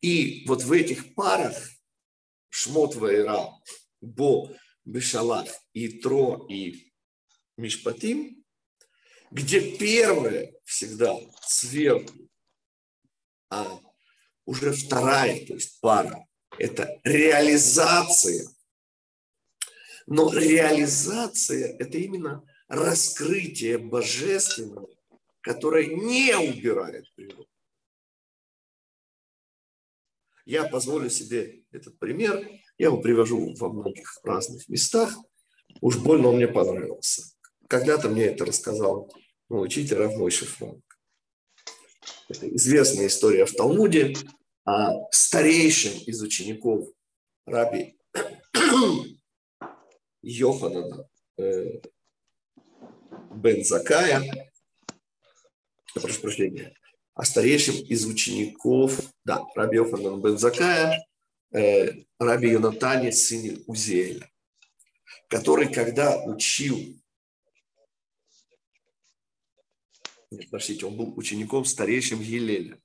[0.00, 1.56] И вот в этих парах
[2.48, 3.52] Шмот Вайра,
[4.00, 4.52] Бо,
[4.84, 6.92] Бешалах, и Тро и
[7.56, 8.44] Мишпатим,
[9.30, 12.28] где первое всегда сверху,
[13.48, 13.80] а
[14.44, 16.26] уже вторая, то есть пара,
[16.58, 18.48] это реализация.
[20.10, 24.88] Но реализация– это именно раскрытие божественного,
[25.40, 27.48] которое не убирает природу.
[30.44, 32.44] Я позволю себе этот пример.
[32.76, 35.16] Я его привожу во многих разных местах.
[35.80, 37.22] Уж больно он мне понравился.
[37.68, 39.14] Когда-то мне это рассказал
[39.48, 40.82] мой учитель Равмой Шифранк.
[42.28, 44.16] Это известная история в Талмуде
[44.64, 46.88] о старейшем из учеников
[47.46, 47.96] раби
[50.22, 51.80] Йоханана э,
[53.34, 54.52] бен Закая,
[55.94, 56.74] прошу прощения,
[57.14, 61.06] о старейшем из учеников, да, Раби Йоханан бен Закая,
[61.52, 64.30] э, Раби Йонатане, сыне Узеля,
[65.28, 66.78] который, когда учил,
[70.30, 72.78] нет, подождите, он был учеником старейшим Елеля.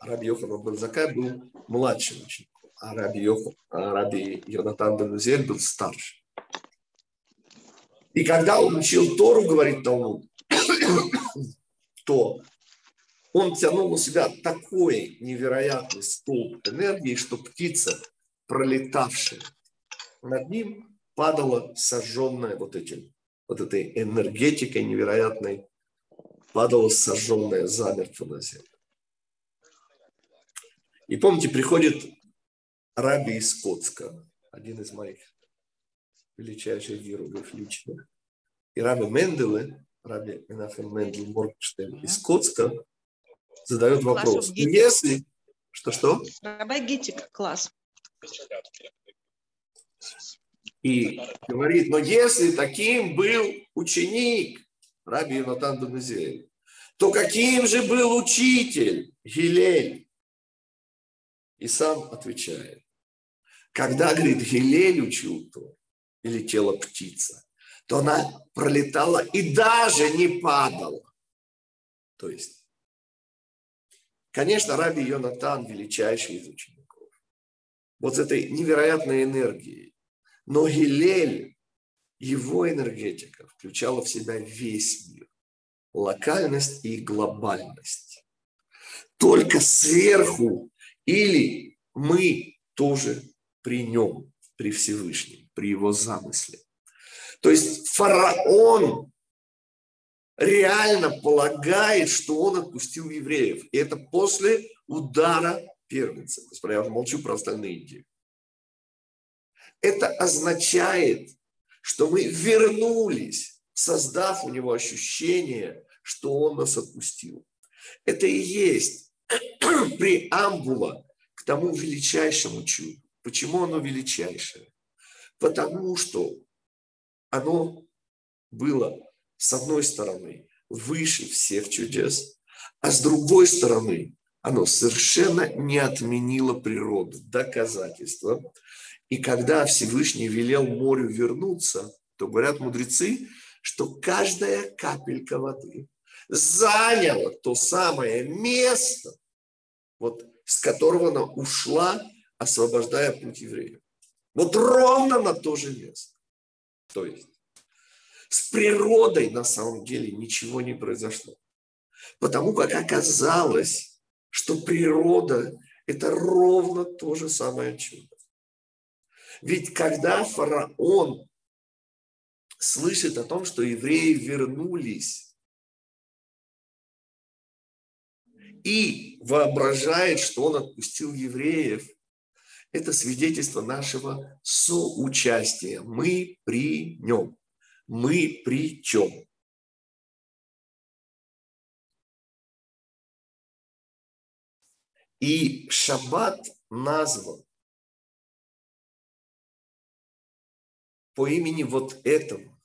[0.00, 2.53] Раби Йоханан бен Закай был младшим учеником,
[2.84, 6.16] а Раби, Йохан, а Раби Йонатан бен Узель был старше.
[8.12, 10.24] И когда он учил Тору, говорит Талмуд,
[12.04, 12.40] то
[13.32, 18.00] он тянул на себя такой невероятный столб энергии, что птица,
[18.46, 19.40] пролетавшая
[20.22, 23.12] над ним, падала сожженная вот этим,
[23.48, 25.66] вот этой энергетикой невероятной,
[26.52, 28.68] падала сожженная замертво на землю.
[31.08, 32.04] И помните, приходит
[32.96, 35.18] Раби из Коцка, один из моих
[36.36, 38.06] величайших героев личных.
[38.74, 42.72] И Раби Менделе, Раби Менахем Мендел Моргенштейн из Коцка,
[43.64, 44.52] задает вопрос.
[44.54, 45.24] Если...
[45.72, 46.22] Что-что?
[46.42, 47.72] Раби Гитик, класс.
[50.82, 54.60] И говорит, но если таким был ученик,
[55.04, 56.48] Раби Йонатан Данузеев,
[56.96, 60.08] то каким же был учитель Гилель?
[61.58, 62.83] И сам отвечает,
[63.74, 65.76] когда, говорит, Гилель учил то,
[66.22, 67.44] и летела птица,
[67.86, 71.02] то она пролетала и даже не падала.
[72.16, 72.64] То есть,
[74.30, 77.08] конечно, Раби Йонатан величайший из учеников.
[77.98, 79.92] Вот с этой невероятной энергией.
[80.46, 81.56] Но Гилель,
[82.20, 85.28] его энергетика включала в себя весь мир.
[85.92, 88.24] Локальность и глобальность.
[89.16, 90.70] Только сверху
[91.06, 93.33] или мы тоже
[93.64, 96.58] при нем, при Всевышнем, при его замысле.
[97.40, 99.10] То есть фараон
[100.36, 103.64] реально полагает, что он отпустил евреев.
[103.72, 106.42] И это после удара первенца.
[106.48, 108.04] Господи, я молчу про остальные идеи.
[109.80, 111.30] Это означает,
[111.80, 117.46] что мы вернулись, создав у него ощущение, что он нас отпустил.
[118.04, 119.10] Это и есть
[119.58, 123.03] преамбула к тому величайшему чуду.
[123.24, 124.70] Почему оно величайшее?
[125.38, 126.36] Потому что
[127.30, 127.82] оно
[128.50, 129.00] было,
[129.38, 132.38] с одной стороны, выше всех чудес,
[132.80, 137.18] а с другой стороны, оно совершенно не отменило природу.
[137.22, 138.42] Доказательство.
[139.08, 143.26] И когда Всевышний велел морю вернуться, то говорят мудрецы,
[143.62, 145.88] что каждая капелька воды
[146.28, 149.12] заняла то самое место,
[149.98, 152.02] вот, с которого она ушла,
[152.44, 153.80] освобождая путь евреев.
[154.34, 156.14] Вот ровно на то же место.
[156.92, 157.28] То есть
[158.28, 161.36] с природой на самом деле ничего не произошло.
[162.18, 165.52] Потому как оказалось, что природа–
[165.86, 168.16] это ровно то же самое чудо.
[169.42, 171.28] Ведь когда фараон
[172.58, 175.36] слышит о том, что евреи вернулись
[178.64, 181.86] и воображает, что он отпустил евреев,
[182.74, 185.80] это свидетельство нашего соучастия.
[185.80, 187.38] Мы при нем.
[187.86, 189.12] Мы при чем?
[195.20, 197.44] И шаббат назван
[201.14, 202.60] по имени вот этого,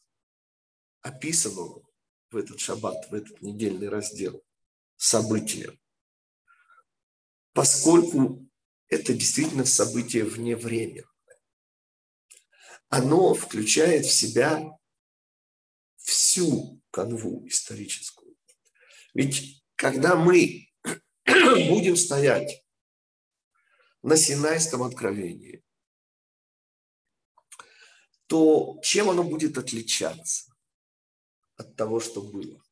[1.01, 1.87] описанного
[2.31, 4.43] в этот шаббат, в этот недельный раздел,
[4.97, 5.79] события.
[7.53, 8.48] Поскольку
[8.89, 11.05] это действительно событие вне времени.
[12.89, 14.77] Оно включает в себя
[15.97, 18.35] всю канву историческую.
[19.13, 20.71] Ведь когда мы
[21.25, 22.65] будем стоять
[24.01, 25.63] на Синайском откровении,
[28.25, 30.51] то чем оно будет отличаться
[31.55, 32.63] от того, что было?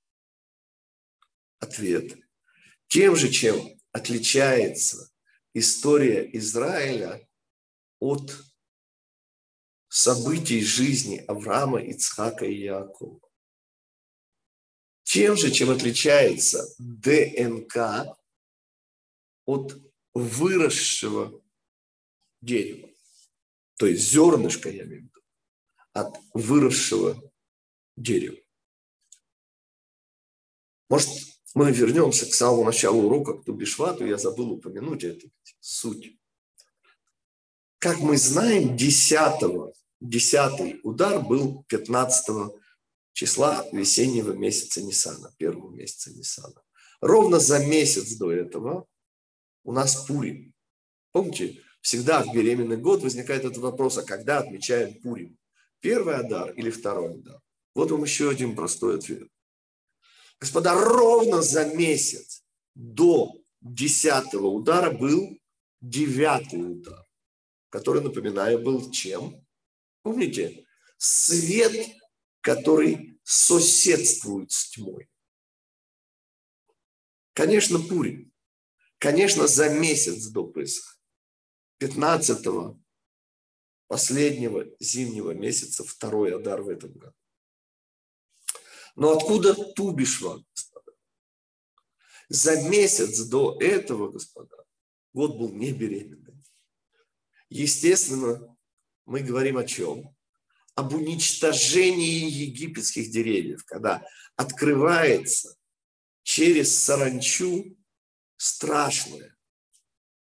[1.59, 2.17] Ответ.
[2.87, 5.11] Тем же, чем отличается
[5.57, 7.27] история Израиля
[7.99, 8.31] от
[9.89, 13.19] событий жизни Авраама, Ицхака и Якова.
[15.03, 18.15] Тем же, чем отличается ДНК
[19.45, 19.81] от
[20.13, 21.41] выросшего
[22.41, 22.89] дерева.
[23.77, 25.21] То есть зернышко, я имею в виду,
[25.93, 27.31] от выросшего
[27.95, 28.37] дерева.
[30.89, 31.09] Может,
[31.55, 35.31] мы вернемся к самому началу урока, к Тубишвату, я забыл упомянуть эту
[35.67, 36.17] суть.
[37.79, 42.53] Как мы знаем, 10, 10 удар был 15
[43.13, 46.61] числа весеннего месяца Нисана, первого месяца Нисана.
[47.01, 48.87] Ровно за месяц до этого
[49.63, 50.53] у нас Пурим.
[51.11, 55.37] Помните, всегда в беременный год возникает этот вопрос, а когда отмечаем Пурим?
[55.81, 57.41] Первый Адар или второй Адар?
[57.75, 59.27] Вот вам еще один простой ответ.
[60.39, 62.43] Господа, ровно за месяц
[62.73, 65.36] до десятого удара был
[65.81, 67.05] девятый удар,
[67.69, 69.45] который, напоминаю, был чем?
[70.01, 70.65] Помните?
[70.97, 71.95] Свет,
[72.41, 75.09] который соседствует с тьмой.
[77.33, 78.31] Конечно, Пурим.
[78.99, 80.97] Конечно, за месяц до Песха.
[81.77, 82.77] 15
[83.87, 87.15] последнего зимнего месяца, второй Адар в этом году.
[88.95, 90.91] Но откуда Тубишва, господа?
[92.29, 94.65] За месяц до этого, господа,
[95.17, 96.35] год был не беременный.
[97.49, 98.55] Естественно,
[99.05, 100.15] мы говорим о чем?
[100.75, 104.05] Об уничтожении египетских деревьев, когда
[104.35, 105.57] открывается
[106.21, 107.75] через саранчу
[108.35, 109.35] страшная,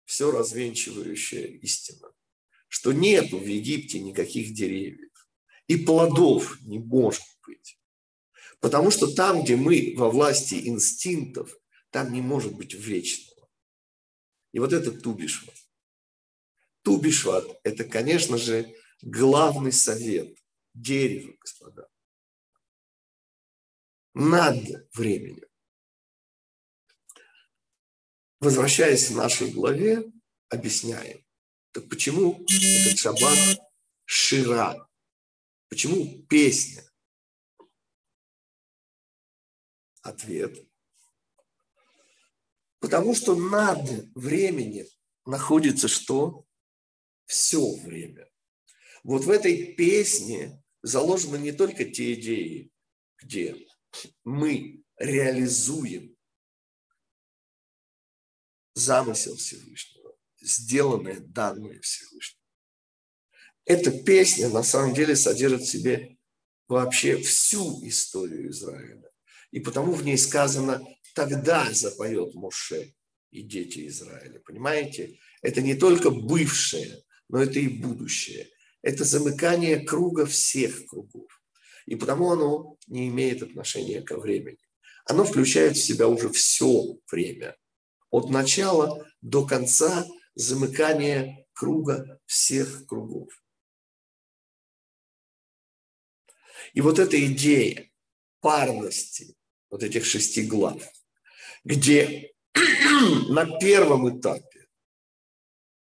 [0.06, 2.10] все развенчивающая истина,
[2.68, 5.28] что нету в Египте никаких деревьев,
[5.66, 7.78] и плодов не может быть.
[8.60, 11.54] Потому что там, где мы во власти инстинктов,
[11.90, 13.29] там не может быть вечного.
[14.52, 15.54] И вот это Тубишват.
[16.82, 20.36] Тубишват– это, конечно же, главный совет
[20.74, 21.88] дерева, господа.
[24.14, 24.56] Над
[24.94, 25.48] временем.
[28.40, 30.02] Возвращаясь к нашей главе,
[30.48, 31.24] объясняем.
[31.72, 33.58] Так почему этот шаббат
[34.04, 34.88] шира?
[35.68, 36.82] Почему песня?
[40.02, 40.69] Ответ.
[42.80, 44.86] Потому что над временем
[45.26, 46.46] находится что?
[47.26, 48.28] Все время.
[49.04, 52.72] Вот в этой песне заложены не только те идеи,
[53.18, 53.56] где
[54.24, 56.16] мы реализуем
[58.74, 62.40] замысел Всевышнего, сделанное, данное Всевышнего.
[63.66, 66.16] Эта песня на самом деле содержит в себе
[66.66, 69.09] вообще всю историю Израиля.
[69.50, 70.82] И потому в ней сказано
[71.14, 72.94] «тогда запоет Моше
[73.30, 74.40] и дети Израиля».
[74.40, 75.18] Понимаете?
[75.42, 78.48] Это не только бывшее, но это и будущее.
[78.82, 81.30] Это замыкание круга всех кругов.
[81.86, 84.58] И потому оно не имеет отношения ко времени.
[85.04, 87.56] Оно включает в себя уже все время.
[88.10, 93.30] От начала до конца замыкание круга всех кругов.
[96.72, 97.90] И вот эта идея
[98.40, 99.36] парности
[99.70, 100.82] вот этих шести глав,
[101.64, 102.32] где
[103.28, 104.66] на первом этапе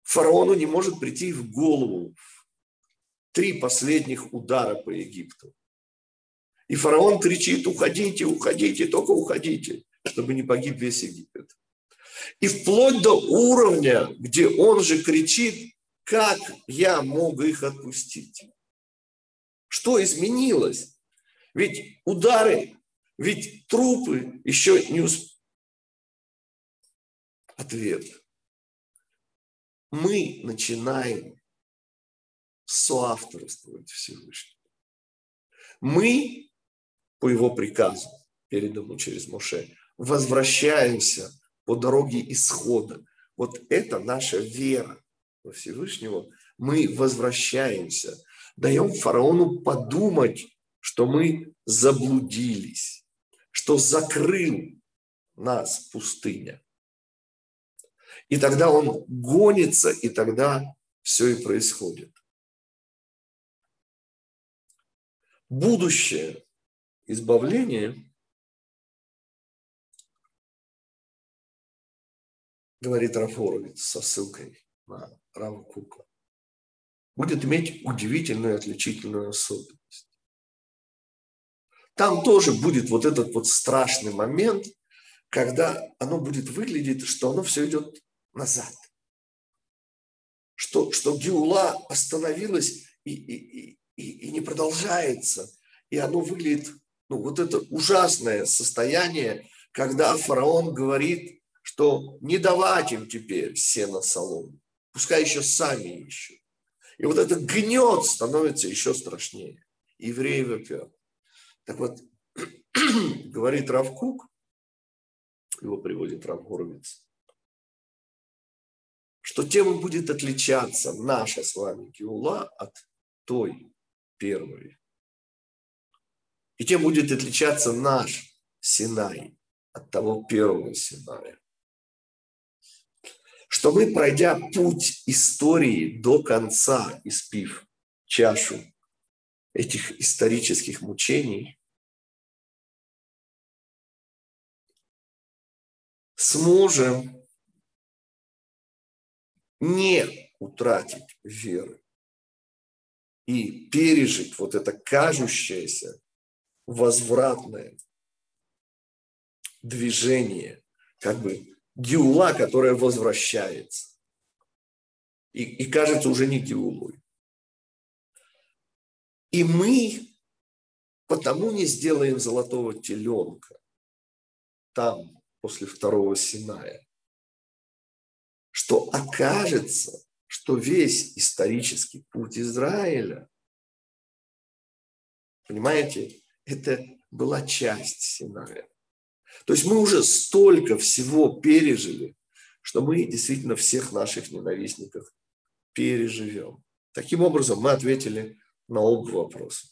[0.03, 2.15] фараону не может прийти в голову
[3.33, 5.53] три последних удара по Египту.
[6.69, 11.57] И фараон кричит, уходите, уходите, только уходите, чтобы не погиб весь Египет.
[12.41, 18.45] И вплоть до уровня, где он же кричит, как я мог их отпустить.
[19.69, 20.97] Что изменилось?
[21.55, 22.77] Ведь удары,
[23.19, 25.33] ведь трупы еще не усп...
[27.57, 28.05] Ответ.
[29.91, 31.41] Мы начинаем
[32.65, 34.71] соавторствовать Всевышнему.
[35.81, 36.51] Мы,
[37.21, 38.09] по его приказу,
[38.49, 41.31] переданному через Моше, возвращаемся
[41.65, 43.05] по дороге исхода.
[43.37, 45.01] Вот это наша вера
[45.45, 46.29] во Всевышнего.
[46.59, 48.17] Мы возвращаемся–
[48.57, 50.47] даем фараону подумать,
[50.81, 52.94] что мы заблудились,
[53.55, 54.83] что закрыл
[55.37, 56.61] нас пустыня.
[58.29, 62.13] И тогда он гонится, и тогда все и происходит.
[65.49, 66.45] Будущее
[67.07, 68.13] избавление,
[72.81, 76.05] говорит Рафоровец со ссылкой на Рава Кука,
[77.15, 80.04] будет иметь удивительную отличительную особенность.
[81.95, 84.67] Там тоже будет вот этот вот страшный момент,
[85.29, 88.73] когда оно будет выглядеть, что оно все идет назад.
[90.55, 95.51] Что, что Геула остановилась и, и, и, и не продолжается.
[95.91, 96.73] И оно выглядит,
[97.09, 104.59] ну вот это ужасное состояние, когда фараон говорит, что не давать им теперь сено солому,
[104.93, 106.39] пускай еще сами ищут.
[106.99, 109.65] И вот этот гнет становится еще страшнее.
[109.99, 110.93] Евреи вопят.
[111.65, 112.01] Так вот,
[113.25, 114.27] говорит Равкук,
[115.61, 117.07] его приводит Рав Горовец,
[119.21, 122.77] что тем будет отличаться наша с вами Геула от
[123.25, 123.73] той
[124.19, 124.79] первой.
[126.57, 129.39] И тем будет отличаться наш Синай
[129.73, 131.39] от того первого Синая
[133.55, 137.65] что мы, пройдя путь истории до конца, испив
[138.05, 138.61] чашу
[139.55, 141.59] этих исторических мучений,
[146.17, 147.25] сможем
[149.61, 151.81] не утратить веры
[153.27, 156.01] и пережить вот это кажущееся
[156.67, 157.79] возвратное
[159.63, 160.63] движение,
[160.99, 163.97] как бы геула, которая возвращается.
[165.33, 167.04] И, и кажется уже не геулой.
[169.35, 170.07] И мы
[171.09, 173.59] потому не сделаем золотого теленка
[174.75, 176.87] там, после второго Синая,
[178.53, 179.91] что окажется,
[180.29, 183.29] что весь исторический путь Израиля,
[185.49, 188.69] понимаете, это была часть Синая.
[189.47, 192.17] То есть мы уже столько всего пережили,
[192.63, 195.13] что мы действительно всех наших ненавистников
[195.73, 196.63] переживем.
[196.93, 198.39] Таким образом, мы ответили
[198.69, 199.69] на оба вопроса.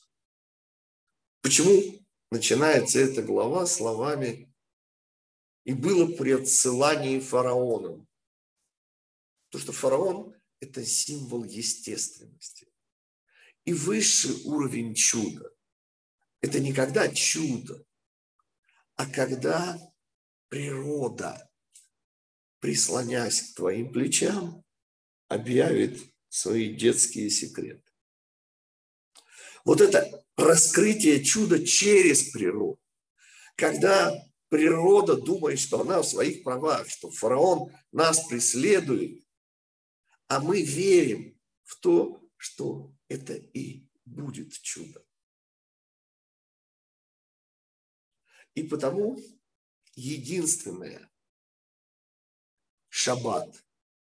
[1.40, 4.52] Почему начинается эта глава словами
[5.64, 8.08] «И было при отсылании фараоном»?
[9.50, 12.68] Потому что фараон– это символ естественности.
[13.64, 15.50] И высший уровень чуда–
[16.40, 17.84] это никогда чудо,
[18.96, 19.78] а когда
[20.48, 21.50] природа,
[22.60, 24.64] прислонясь к твоим плечам,
[25.28, 27.91] объявит свои детские секреты.
[29.64, 32.80] Вот это раскрытие чуда через природу.
[33.56, 34.12] Когда
[34.48, 39.24] природа думает, что она в своих правах, что фараон нас преследует,
[40.28, 45.04] а мы верим в то, что это и будет чудо.
[48.54, 49.18] И потому
[49.94, 51.10] единственное,
[52.88, 53.64] шаббат,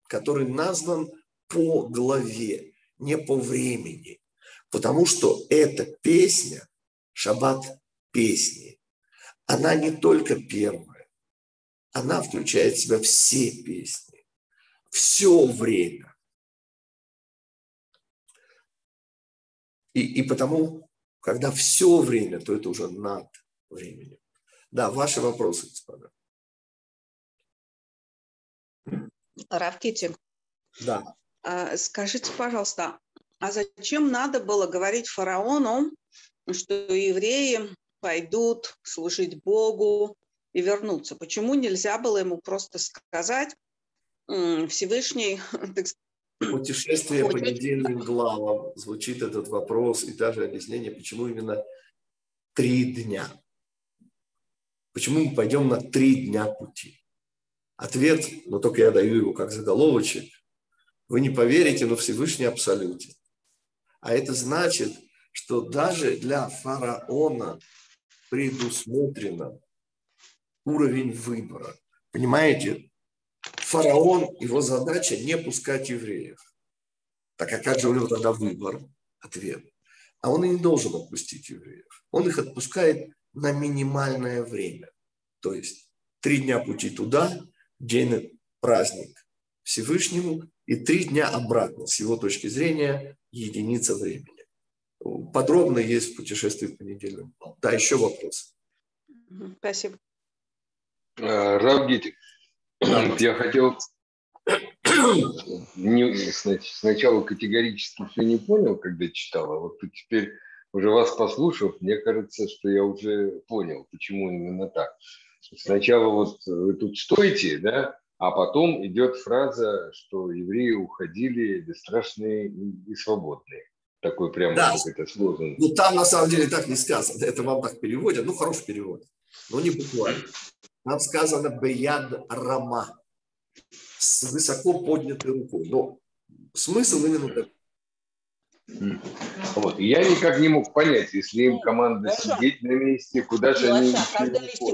[0.08, 1.10] который назван
[1.48, 4.20] по главе, не по времени.
[4.70, 6.68] Потому что эта песня,
[7.12, 7.64] шаббат
[8.10, 8.80] песни,
[9.46, 11.08] она не только первая,
[11.92, 14.26] она включает в себя все песни,
[14.90, 16.14] все время.
[19.94, 20.90] И, и потому,
[21.20, 23.28] когда все время, то это уже над
[23.70, 24.18] временем.
[24.70, 26.10] Да, ваши вопросы, господа.
[29.48, 30.14] Равкити,
[30.80, 31.14] Да.
[31.42, 33.00] а, скажите, пожалуйста,
[33.38, 35.92] а зачем надо было говорить фараону,
[36.50, 40.16] что евреи пойдут служить Богу
[40.52, 41.16] и вернутся?
[41.16, 43.54] Почему нельзя было ему просто сказать
[44.26, 45.40] Всевышний,
[45.74, 45.86] так
[46.38, 51.64] Путешествие по недельным главам звучит этот вопрос и даже объяснение, почему именно
[52.52, 53.26] три дня.
[54.92, 57.00] Почему мы пойдем на три дня пути?
[57.76, 60.30] Ответ, но только я даю его как заголовочек.
[61.08, 63.15] Вы не поверите, но Всевышний абсолютен.
[64.00, 64.92] А это значит,
[65.32, 67.58] что даже для фараона
[68.30, 69.58] предусмотрено
[70.64, 71.74] уровень выбора.
[72.10, 72.90] Понимаете,
[73.40, 76.38] фараон, его задача не пускать евреев.
[77.36, 78.82] Так а как же у него тогда выбор?
[79.20, 79.64] Ответ.
[80.20, 82.04] А он и не должен отпустить евреев.
[82.10, 84.90] Он их отпускает на минимальное время.
[85.40, 85.90] То есть
[86.20, 87.38] три дня пути туда,
[87.78, 89.26] день праздник
[89.62, 94.44] Всевышнему, и три дня обратно, с его точки зрения, единица времени.
[95.32, 97.34] Подробно есть в путешествии по недельным.
[97.62, 98.54] Да, еще вопрос.
[99.58, 99.98] Спасибо.
[101.18, 102.16] Э, Рав Гитик,
[102.80, 103.76] я хотел
[105.76, 110.32] не- снач- сначала категорически все не понял, когда читал, а вот теперь
[110.72, 114.94] уже вас послушав, мне кажется, что я уже понял, почему именно так.
[115.40, 122.94] Сначала вот вы тут стойте, да, а потом идет фраза, что евреи уходили бесстрашные и
[122.94, 123.62] свободные.
[124.00, 124.72] Такой прямо Да.
[124.72, 125.54] как это сложно.
[125.58, 127.24] Ну, там на самом деле так не сказано.
[127.24, 128.24] Это вам так переводят.
[128.24, 129.02] Ну, хороший перевод.
[129.50, 130.22] Но не буквально.
[130.84, 132.98] Там сказано «беяд рама»
[133.98, 135.68] с высоко поднятой рукой.
[135.68, 135.98] Но
[136.54, 137.52] смысл именно такой.
[138.68, 139.78] Вот.
[139.78, 142.36] И я никак не мог понять, если им команда Хорошо.
[142.36, 143.94] сидеть на месте, куда же они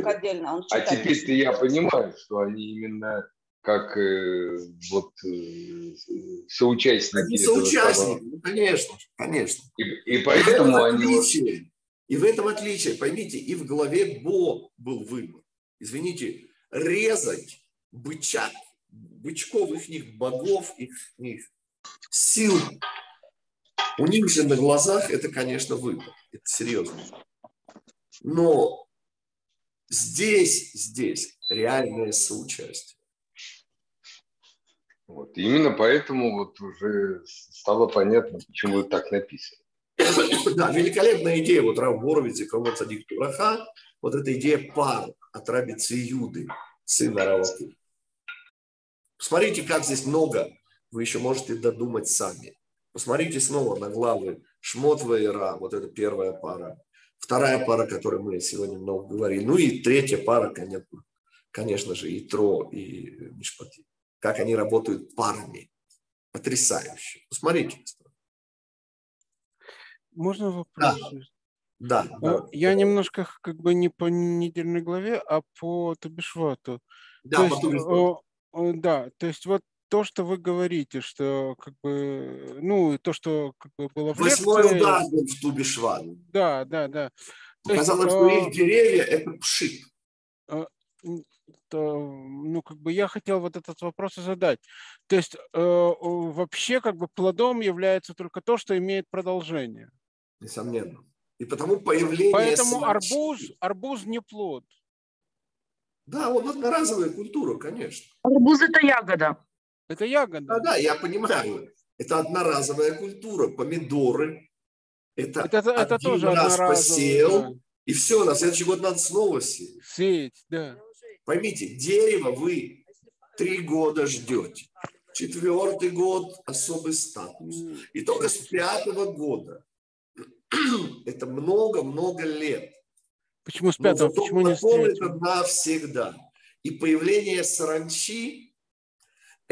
[0.05, 3.28] отдельно, он А теперь-то я понимаю, что они именно
[3.61, 4.59] как э,
[4.90, 5.95] вот э,
[6.49, 7.26] соучастники.
[7.26, 8.24] Они соучастники.
[8.24, 9.64] Ну, конечно, конечно.
[9.76, 11.05] И, и И в этом поэтому они...
[11.07, 11.70] вот- отличие.
[12.09, 15.40] И в этом отличие, поймите, и в главе Бо был выбор.
[15.78, 18.51] Извините, резать бычак,
[18.90, 21.47] бычков их богов, их, их
[22.11, 22.55] сил.
[23.99, 26.07] У них же на глазах это, конечно, выбор.
[26.32, 27.01] Это серьезно.
[28.22, 28.86] Но
[29.88, 32.99] здесь, здесь реальное соучастие.
[35.07, 35.36] Вот.
[35.36, 39.62] И именно поэтому вот уже стало понятно, почему так написано.
[40.57, 43.66] Да, великолепная идея вот Рав Боровиц и Кровот Садик Тураха,
[44.01, 46.49] вот эта идея пар от Раби Циюды,
[46.84, 47.72] сына Раваку.
[49.18, 50.51] Посмотрите, как здесь много,
[50.90, 52.57] вы еще можете додумать сами.
[52.93, 56.78] Посмотрите снова на главы Шмот Ваера, вот это первая пара.
[57.18, 59.45] Вторая пара, о которой мы сегодня много говорили.
[59.45, 61.03] Ну и третья пара, конечно,
[61.51, 63.84] конечно же, и Тро, и Мишпати.
[64.18, 65.70] Как они работают парами.
[66.32, 67.20] Потрясающе.
[67.28, 67.84] Посмотрите.
[70.14, 70.99] Можно вопрос?
[71.78, 72.47] Да, Э, да.
[72.53, 76.80] Я немножко как бы не по недельной главе, а по Табишвату.
[77.24, 78.22] Да, то есть, потом
[78.55, 79.62] э, э, да, то есть вот
[79.93, 84.62] то, что вы говорите, что как бы, ну, то, что как бы было в Восьмой
[84.62, 86.16] лекции, удар был в тубе Шван.
[86.32, 87.11] да, да, да.
[87.66, 89.86] Есть, Казалось, что э, их деревья– это пшик.
[90.49, 90.66] м,
[91.68, 94.61] то, ну, как бы я хотел вот этот вопрос и задать.
[95.09, 99.90] То есть э, вообще как бы плодом является только то, что имеет продолжение.
[100.40, 101.05] Несомненно.
[101.36, 104.64] И потому появление Поэтому саранчи- арбуз, арбуз не плод.
[106.07, 108.07] Да, он одноразовая культура, конечно.
[108.22, 109.36] Арбуз это ягода.
[109.93, 110.47] Это ягода.
[110.47, 111.70] Да, да, я понимаю.
[111.99, 113.49] Это одноразовая культура.
[113.49, 114.49] Помидоры–
[115.16, 117.61] это, Это, один тоже раз посеял, да.
[117.84, 119.84] и все, на следующий год надо снова сеять.
[119.84, 120.78] Сеять, да.
[121.24, 122.84] Поймите, дерево вы
[123.36, 124.66] три года ждете.
[125.12, 127.55] Четвертый год– особый статус.
[127.93, 129.64] И только с пятого года.
[131.05, 132.72] Это много-много лет.
[133.45, 134.09] Почему с пятого?
[134.09, 134.86] Почему не с третьего?
[134.86, 136.16] это навсегда.
[136.62, 138.49] И появление саранчи–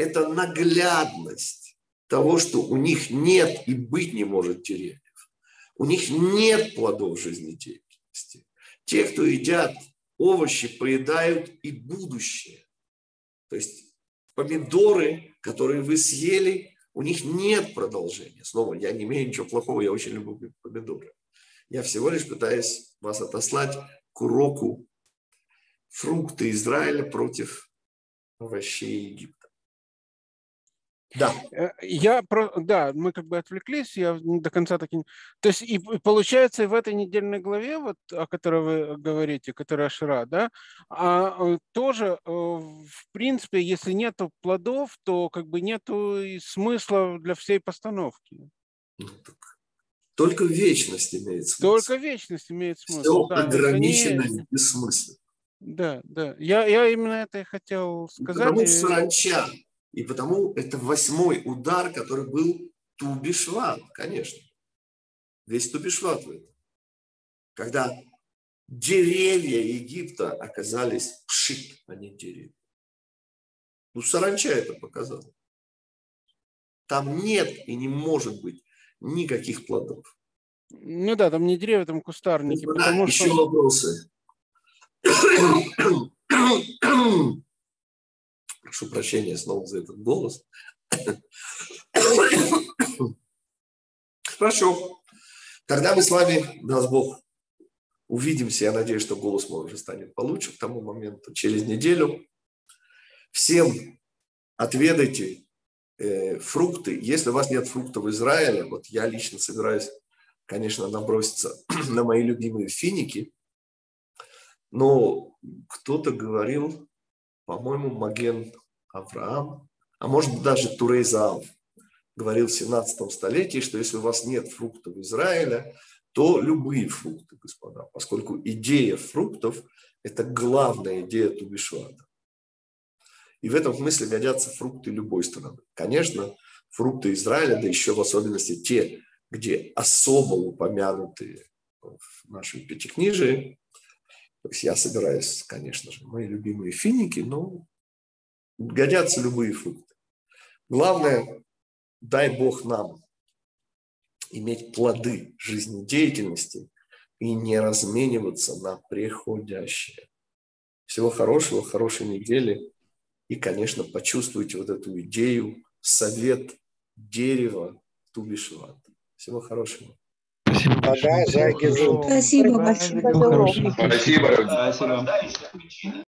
[0.01, 1.77] это наглядность
[2.07, 4.99] того, что у них нет и быть не может деревьев.
[5.75, 8.47] У них нет плодов жизнедеятельности.
[8.85, 9.73] Те, кто едят
[10.17, 12.67] овощи, поедают и будущее.
[13.49, 13.93] То есть
[14.35, 18.43] помидоры, которые вы съели, у них нет продолжения.
[18.43, 21.13] Снова, я не имею ничего плохого, я очень люблю помидоры.
[21.69, 23.77] Я всего лишь пытаюсь вас отослать
[24.13, 24.85] к уроку
[25.89, 27.71] фрукты Израиля против
[28.39, 29.40] овощей Египта.
[31.15, 31.33] Да.
[31.51, 34.97] Э, я про, да, мы как бы отвлеклись, я до конца так и...
[35.39, 40.25] То есть и получается в этой недельной главе, вот, о которой вы говорите, которая Ашира,
[40.25, 40.49] да,
[40.89, 47.19] а, э, тоже, э, в принципе, если нету плодов, то как бы нету и смысла
[47.19, 48.49] для всей постановки.
[48.97, 49.09] Ну,
[50.15, 51.61] только вечность имеет смысл.
[51.61, 53.01] Только вечность имеет смысл.
[53.01, 54.45] Все да, ограничено не...
[54.49, 55.15] без смысла.
[55.59, 56.35] Да, да.
[56.39, 58.49] Я, я именно это и хотел сказать.
[58.49, 59.47] Потому что саранча
[59.93, 64.39] и потому это восьмой удар, который был Тубишват, конечно.
[65.47, 66.53] Весь Тубишват в этом.
[67.53, 67.91] Когда
[68.67, 72.53] деревья Египта оказались пшит, а не деревья.
[73.93, 75.21] Ну, саранча это показал.
[76.87, 78.63] Там нет и не может быть
[79.01, 80.05] никаких плодов.
[80.69, 82.65] Ну да, там не деревья, там кустарники.
[82.65, 83.45] Да, потому еще что...
[83.45, 84.09] вопросы.
[88.71, 90.45] Прошу прощения снова за этот голос.
[94.23, 95.01] Хорошо.
[95.65, 97.19] Когда мы с вами, даст Бог,
[98.07, 102.25] увидимся, я надеюсь, что голос мой уже станет получше к тому моменту, через неделю.
[103.33, 103.99] Всем
[104.55, 105.43] отведайте
[105.97, 106.97] э, фрукты.
[107.01, 109.89] Если у вас нет фруктов в Израиле, вот я лично собираюсь,
[110.45, 113.33] конечно, наброситься на мои любимые финики,
[114.71, 116.87] но кто-то говорил,
[117.45, 118.51] по-моему, Маген
[118.93, 119.69] Авраам,
[119.99, 121.45] а может даже Турейзаав,
[122.15, 125.75] говорил в 17 столетии, что если у вас нет фруктов Израиля,
[126.11, 129.63] то любые фрукты, господа, поскольку идея фруктов–
[130.03, 132.05] это главная идея Тубишвата.
[133.41, 135.57] И в этом смысле годятся фрукты любой страны.
[135.73, 136.35] Конечно,
[136.69, 141.49] фрукты Израиля, да еще в особенности те, где особо упомянуты
[141.81, 143.57] в нашем пятикнижии,
[144.41, 147.65] то есть я собираюсь, конечно же, мои любимые финики, но
[148.57, 149.93] годятся любые фрукты.
[150.69, 151.43] Главное,
[151.99, 153.03] дай Бог нам
[154.31, 156.69] иметь плоды жизнедеятельности
[157.19, 160.09] и не размениваться на приходящее.
[160.85, 162.71] Всего хорошего, хорошей недели.
[163.27, 166.55] И, конечно, почувствуйте вот эту идею, совет
[166.95, 167.81] дерева
[168.11, 168.77] Тубишват.
[169.15, 169.95] Всего хорошего.
[170.61, 173.73] Спасибо большое.
[173.73, 173.73] Спасибо.
[173.73, 175.07] Спасибо.